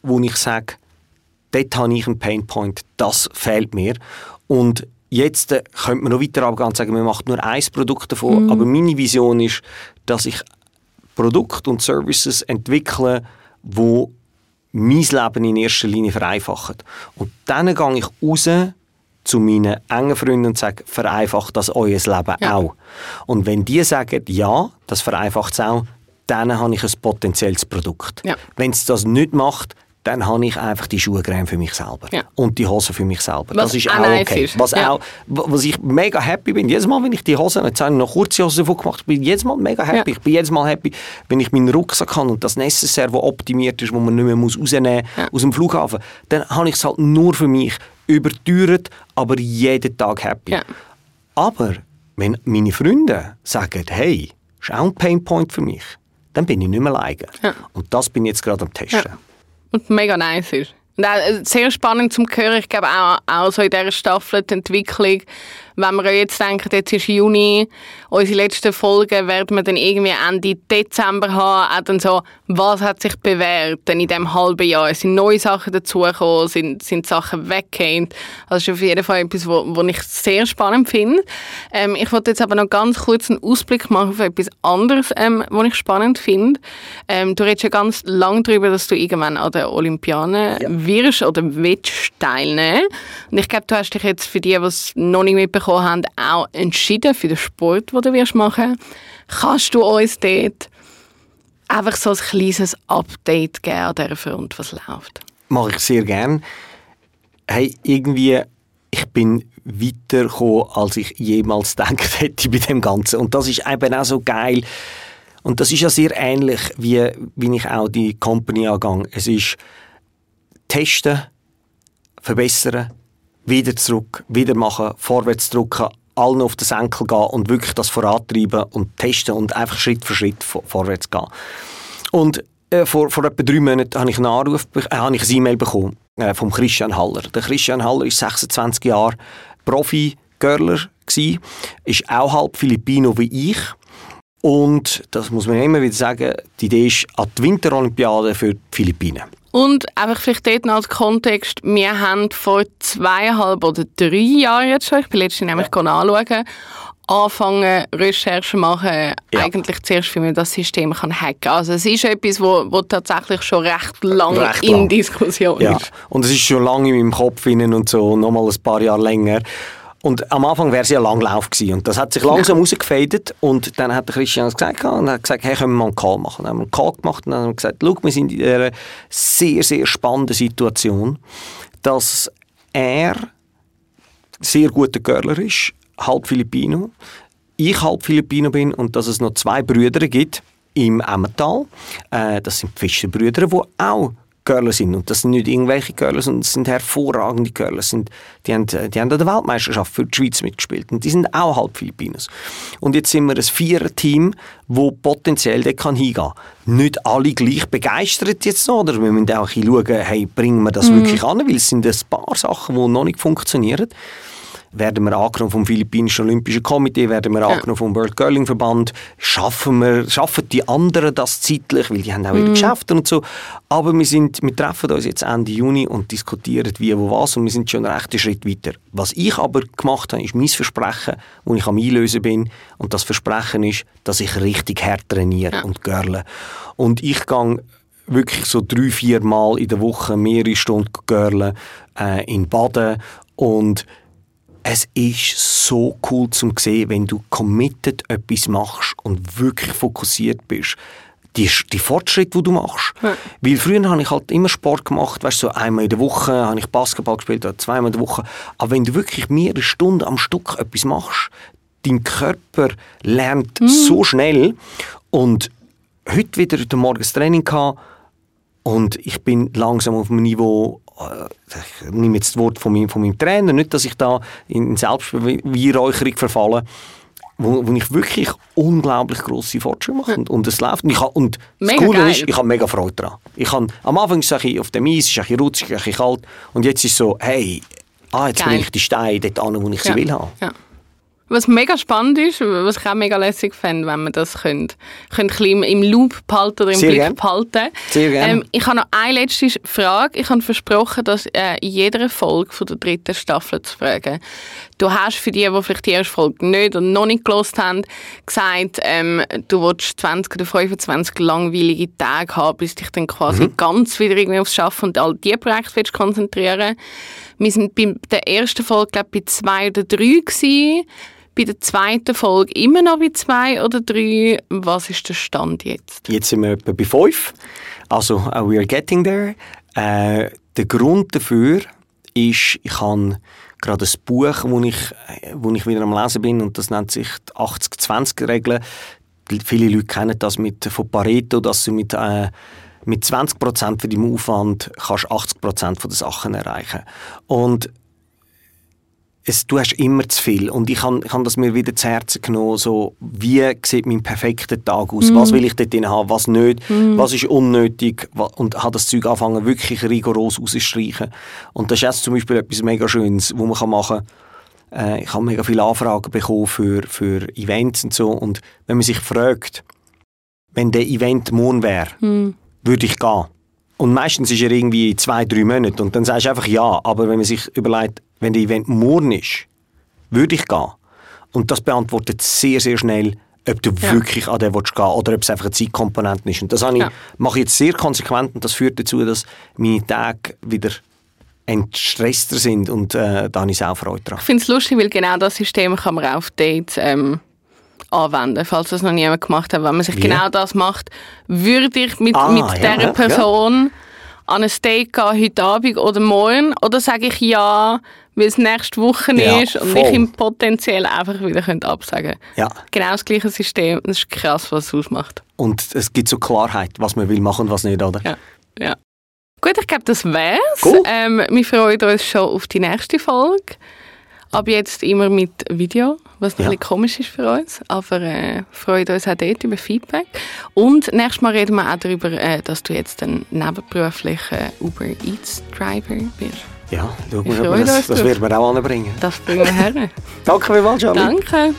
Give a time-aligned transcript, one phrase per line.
[0.03, 0.75] wo ich sage,
[1.51, 3.95] dort habe ich einen Painpoint, das fehlt mir.
[4.47, 8.11] Und jetzt äh, könnte man noch weiter abgehen und sagen, man macht nur ein Produkt
[8.11, 8.51] davon, mhm.
[8.51, 9.61] aber meine Vision ist,
[10.05, 10.41] dass ich
[11.15, 13.23] Produkte und Services entwickle,
[13.63, 14.11] wo
[14.71, 16.77] mein Leben in erster Linie vereinfachen.
[17.15, 18.49] Und dann gehe ich raus
[19.23, 22.55] zu meinen engen Freunden und sage, vereinfacht das euer Leben ja.
[22.55, 22.75] auch.
[23.27, 25.85] Und wenn die sagen, ja, das vereinfacht es auch,
[26.27, 28.21] dann habe ich ein potenzielles Produkt.
[28.23, 28.35] Ja.
[28.55, 32.07] Wenn es das nicht macht, dann habe ich einfach die Schuhcreme für mich selber.
[32.11, 32.23] Ja.
[32.35, 33.49] Und die Hose für mich selber.
[33.49, 34.45] Was das ist auch okay.
[34.45, 34.57] Ist.
[34.57, 34.91] Was, ja.
[34.91, 37.97] auch, was ich mega happy bin, jedes Mal, wenn ich die Hose, jetzt habe ich
[37.97, 40.11] noch kurze Hose davon gemacht, bin ich jedes Mal mega happy.
[40.11, 40.17] Ja.
[40.17, 40.91] Ich bin jedes Mal happy,
[41.29, 44.35] wenn ich meinen Rucksack habe und das Necessaire, das optimiert ist, wo man nicht mehr
[44.35, 47.73] muss rausnehmen muss aus dem Flughafen, dann habe ich es halt nur für mich
[48.07, 50.57] überteuert, aber jeden Tag happy.
[51.35, 51.75] Aber
[52.15, 55.83] wenn meine Freunde sagen, hey, das ist auch ein Painpoint für mich,
[56.33, 57.27] dann bin ich nicht mehr alleine.
[57.73, 59.11] Und das bin ich jetzt gerade am Testen.
[59.71, 60.75] Und mega nice ist.
[60.97, 62.57] Und auch äh, sehr spannend zum hören.
[62.57, 65.21] Ich glaube auch, auch so in dieser Staffel die Entwicklung
[65.75, 67.67] wenn wir jetzt denken, jetzt ist Juni,
[68.09, 73.01] unsere letzten Folgen werden wir dann irgendwie Ende Dezember haben, auch dann so, was hat
[73.01, 74.89] sich bewährt denn in diesem halben Jahr?
[74.89, 78.13] Es sind neue Sachen dazugekommen, sind, sind Sachen weggehend.
[78.49, 81.23] Das ist auf jeden Fall etwas, was ich sehr spannend finde.
[81.71, 85.43] Ähm, ich wollte jetzt aber noch ganz kurz einen Ausblick machen auf etwas anderes, ähm,
[85.49, 86.59] was ich spannend finde.
[87.07, 90.57] Ähm, du redest ja ganz lange darüber, dass du irgendwann an den Olympiaden ja.
[90.67, 92.87] wirst oder willst teilnehmen.
[93.29, 95.85] Und ich glaube, du hast dich jetzt für die, die es noch nicht mitbekommen bekommen
[95.85, 98.77] haben, auch entschieden für den Sport, den du wirst machen
[99.27, 100.69] Kannst du uns dort
[101.69, 105.21] einfach so ein kleines Update geben an dieser Front, was läuft?
[105.47, 106.41] Mache ich sehr gerne.
[107.47, 108.41] Hey, irgendwie,
[108.91, 113.19] ich bin weitergekommen, als ich jemals gedacht hätte bei dem Ganzen.
[113.19, 114.63] Und das ist eben auch so geil.
[115.43, 119.03] Und das ist ja sehr ähnlich, wie, wie ich auch die Company angehe.
[119.11, 119.55] Es ist
[120.67, 121.23] testen,
[122.21, 122.91] verbessern,
[123.45, 128.63] wieder zurück, wieder machen, vorwärts drücken, allen auf den Senkel gehen und wirklich das vorantreiben
[128.63, 131.27] und testen und einfach Schritt für Schritt vorwärts gehen.
[132.11, 135.35] Und äh, vor, vor etwa drei Monaten habe ich einen Anruf, äh, habe ich ein
[135.37, 137.21] E-Mail bekommen äh, vom Christian Haller.
[137.21, 139.15] Der Christian Haller ist 26 Jahre
[139.65, 141.39] Profi-Görler gsi,
[141.85, 143.57] ist auch halb Filipino wie ich.
[144.41, 148.61] Und das muss man immer wieder sagen, die Idee ist an die Winterolympiade für die
[148.71, 149.23] Philippinen.
[149.51, 154.87] Und einfach vielleicht dort noch als Kontext, wir haben vor zweieinhalb oder drei Jahren jetzt
[154.87, 155.81] schon, ich bin letztens nämlich ja.
[155.81, 156.45] anschauen,
[157.07, 159.39] anfangen, Recherchen machen, ja.
[159.41, 161.53] eigentlich zuerst, wie man das System kann hacken kann.
[161.57, 164.89] Also es ist etwas, wo, wo tatsächlich schon recht lange recht in lang.
[164.89, 165.75] Diskussion ja.
[165.75, 165.91] ist.
[166.09, 169.41] Und es ist schon lange in meinem Kopf und so, nochmal ein paar Jahre länger.
[170.01, 171.75] Und am Anfang wäre es ja Langlauf gewesen.
[171.75, 172.61] Und das hat sich langsam ja.
[173.39, 176.17] Und dann hat der Christian gesagt, und hat gesagt, hey, können wir mal einen Call
[176.17, 176.43] machen.
[176.43, 178.43] Dann haben wir einen Call gemacht und dann haben wir gesagt, schau, wir sind in
[178.43, 178.71] einer
[179.09, 181.19] sehr, sehr spannenden Situation,
[181.83, 182.31] dass
[182.73, 183.15] er
[184.39, 186.89] sehr guter Görler ist, halb Filipino,
[187.57, 190.41] ich halb Filipino bin und dass es noch zwei Brüder gibt
[190.73, 191.65] im Emmental.
[192.09, 194.95] Äh, das sind Fischerbrüder, die auch Curler sind.
[194.95, 197.81] Und das sind nicht irgendwelche Curler, sondern das sind hervorragende Curler.
[197.81, 198.09] Sind,
[198.47, 200.91] die, haben, die haben an der Weltmeisterschaft für die Schweiz mitgespielt.
[200.91, 202.27] Und die sind auch halb Filipinos.
[202.79, 204.33] Und jetzt sind wir ein Vierer-Team,
[204.67, 206.33] das potenziell hingehen kann.
[206.65, 210.71] Nicht alle gleich begeistert jetzt noch, oder wir müssen auch ein schauen, hey, bringen wir
[210.71, 210.97] das mhm.
[210.97, 213.87] wirklich an, weil es sind ein paar Sachen, die noch nicht funktionieren
[214.71, 217.47] werden wir angenommen vom Philippinischen Olympischen Komitee, werden wir ja.
[217.47, 222.25] angenommen vom World Curling Verband, schaffen wir, schaffen die anderen das zeitlich, weil die haben
[222.25, 222.53] auch ihre mhm.
[222.53, 223.21] Geschäfte und so.
[223.69, 227.43] Aber wir sind, wir treffen uns jetzt Ende Juni und diskutieren wie, wo, was und
[227.43, 228.77] wir sind schon einen rechten Schritt weiter.
[228.91, 233.03] Was ich aber gemacht habe, ist mein Versprechen, wo ich am Einlösen bin und das
[233.03, 235.63] Versprechen ist, dass ich richtig hart trainiere ja.
[235.63, 236.23] und görle.
[236.75, 237.59] Und ich gehe
[238.07, 241.55] wirklich so drei, vier Mal in der Woche mehrere Stunden görlen,
[241.99, 243.01] äh, in Baden
[243.35, 243.85] und
[244.63, 250.75] es ist so cool zu sehen, wenn du committed etwas machst und wirklich fokussiert bist.
[251.37, 252.93] Die, die Fortschritte, die du machst.
[253.01, 253.15] Ja.
[253.39, 256.59] Weil früher habe ich halt immer Sport gemacht, weißt, so einmal in der Woche habe
[256.59, 258.23] ich Basketball gespielt oder zweimal in der Woche.
[258.57, 261.29] Aber wenn du wirklich mehrere Stunden am Stück etwas machst,
[261.83, 262.69] dein Körper
[263.03, 263.67] lernt mhm.
[263.67, 264.55] so schnell.
[265.09, 265.49] Und
[266.09, 267.79] heute wieder heute Morgen das Training gehabt
[268.63, 273.01] und ich bin langsam auf einem Niveau ich nehme jetzt das Wort von meinem, von
[273.01, 276.63] meinem Trainer, nicht, dass ich da in Selbstbeweihräucherung verfalle,
[277.37, 280.83] wo, wo ich wirklich unglaublich grosse Fortschritte mache und, und es läuft.
[280.83, 282.11] Und, ich habe, und das Coole geil.
[282.11, 283.17] ist, ich habe mega Freude daran.
[283.35, 286.21] Ich habe, am Anfang ist es auf dem Eis, ist es rutschig, ein bisschen kalt
[286.53, 287.61] und jetzt ist es so, hey,
[288.11, 289.93] ah, jetzt bringe ich die Steine dort an, wo ich ja.
[289.93, 290.27] sie will haben.
[290.39, 290.51] Ja.
[291.31, 294.75] Was mega spannend ist, was ich auch mega lässig fände, wenn man das könnte,
[295.15, 297.15] könnte im Loop behalten oder im Sehr Blick gern.
[297.15, 297.69] behalten.
[297.89, 298.33] Sehr gerne.
[298.33, 300.19] Ähm, ich habe noch eine letzte Frage.
[300.19, 304.19] Ich habe versprochen, dass äh, in jeder Folge von der dritten Staffel zu fragen.
[304.77, 307.83] Du hast für die, die vielleicht die erste Folge nicht oder noch nicht gelost haben,
[308.25, 313.55] gesagt, ähm, du willst 20 oder 25 langweilige Tage haben, bis dich dann quasi mhm.
[313.55, 316.75] ganz wieder irgendwie aufs Schaffen und all die Projekte willst konzentrieren.
[317.37, 320.83] Wir sind bei der ersten Folge, glaube ich, bei zwei oder drei gewesen
[321.41, 324.37] bei der zweiten Folge immer noch bei zwei oder drei.
[324.49, 326.07] Was ist der Stand jetzt?
[326.07, 327.33] Jetzt sind wir etwa bei fünf.
[327.89, 329.35] Also, uh, we are getting there.
[329.73, 331.61] Äh, der Grund dafür
[332.13, 333.17] ist, ich habe
[333.59, 334.93] gerade ein Buch, wo ich,
[335.33, 338.59] wo ich wieder am Lesen bin, und das nennt sich die 80-20-Regel.
[339.43, 342.29] Viele Leute kennen das mit, von Pareto, dass du mit, äh,
[342.85, 346.81] mit 20% für deinen Aufwand kannst 80% von den Sachen erreichen.
[347.25, 347.71] Und
[349.23, 350.49] es, du hast immer zu viel.
[350.49, 354.01] Und ich habe ich hab das mir wieder zu Herzen genommen, so, wie sieht mein
[354.01, 355.15] perfekter Tag aus, mm.
[355.15, 356.97] was will ich dort drin haben, was nicht, mm.
[356.97, 358.09] was ist unnötig?
[358.35, 361.11] Und habe das Zeug angefangen wirklich rigoros auszustreichen.
[361.53, 364.01] Und das ist jetzt zum Beispiel etwas mega Schönes, wo man machen
[364.71, 368.09] kann, äh, ich habe mega viele Anfragen bekommen für, für Events und so.
[368.09, 369.63] Und wenn man sich fragt,
[370.53, 372.33] wenn der Event morgen wäre, mm.
[372.63, 373.25] würde ich gehen.
[373.77, 375.81] Und meistens ist er irgendwie zwei, drei Monate.
[375.81, 379.11] Und dann sagst du einfach ja, aber wenn man sich überlegt, wenn der Event morgen
[379.11, 379.45] ist,
[380.09, 380.71] würde ich gehen.
[381.33, 383.17] Und das beantwortet sehr, sehr schnell,
[383.49, 383.93] ob du ja.
[383.93, 386.41] wirklich an den willst gehen oder ob es einfach eine Zeitkomponente ist.
[386.41, 386.91] Und das ich, ja.
[387.17, 389.25] mache ich jetzt sehr konsequent und das führt dazu, dass
[389.57, 390.71] meine Tage wieder
[391.47, 394.19] entstresster sind und äh, da habe ich auch Freude dran.
[394.19, 397.19] Ich finde es lustig, weil genau das System kann man auf Dates ähm,
[397.89, 399.63] anwenden, falls das noch niemand gemacht hat.
[399.63, 400.01] Wenn man sich Wie?
[400.01, 400.89] genau das macht,
[401.27, 403.71] würde ich mit, ah, mit ja, dieser Person
[404.31, 406.53] an ein Date gehen, heute Abend oder morgen?
[406.61, 407.79] Oder sage ich ja,
[408.15, 409.81] weil es nächste Woche ja, ist und voll.
[409.81, 412.19] ich ihm potenziell einfach wieder absagen könnte.
[412.35, 412.49] Ja.
[412.71, 413.79] Genau das gleiche System.
[413.83, 415.23] Das ist krass, was es ausmacht.
[415.35, 418.01] Und es gibt so Klarheit, was man will machen und was nicht, oder?
[418.03, 418.17] Ja.
[418.59, 418.75] ja.
[419.41, 420.39] Gut, ich glaube, das wär's.
[420.63, 420.83] Cool.
[420.85, 423.55] Ähm, wir freuen uns schon auf die nächste Folge.
[424.31, 426.45] Ab jetzt immer mit Video, was ja.
[426.45, 427.59] ein bisschen komisch ist für uns.
[427.67, 430.07] Aber äh, freuen uns auch dort über Feedback.
[430.53, 435.43] Und nächstes Mal reden wir auch darüber, äh, dass du jetzt ein nebenberuflicher Uber Eats
[435.57, 436.45] Driver bist.
[436.69, 438.93] Ja, schau mal, das, das werden wir auch anbringen.
[439.01, 439.73] Das bringen wir her.
[440.23, 441.01] Danke vielmals, Charlie.
[441.01, 441.53] Danke.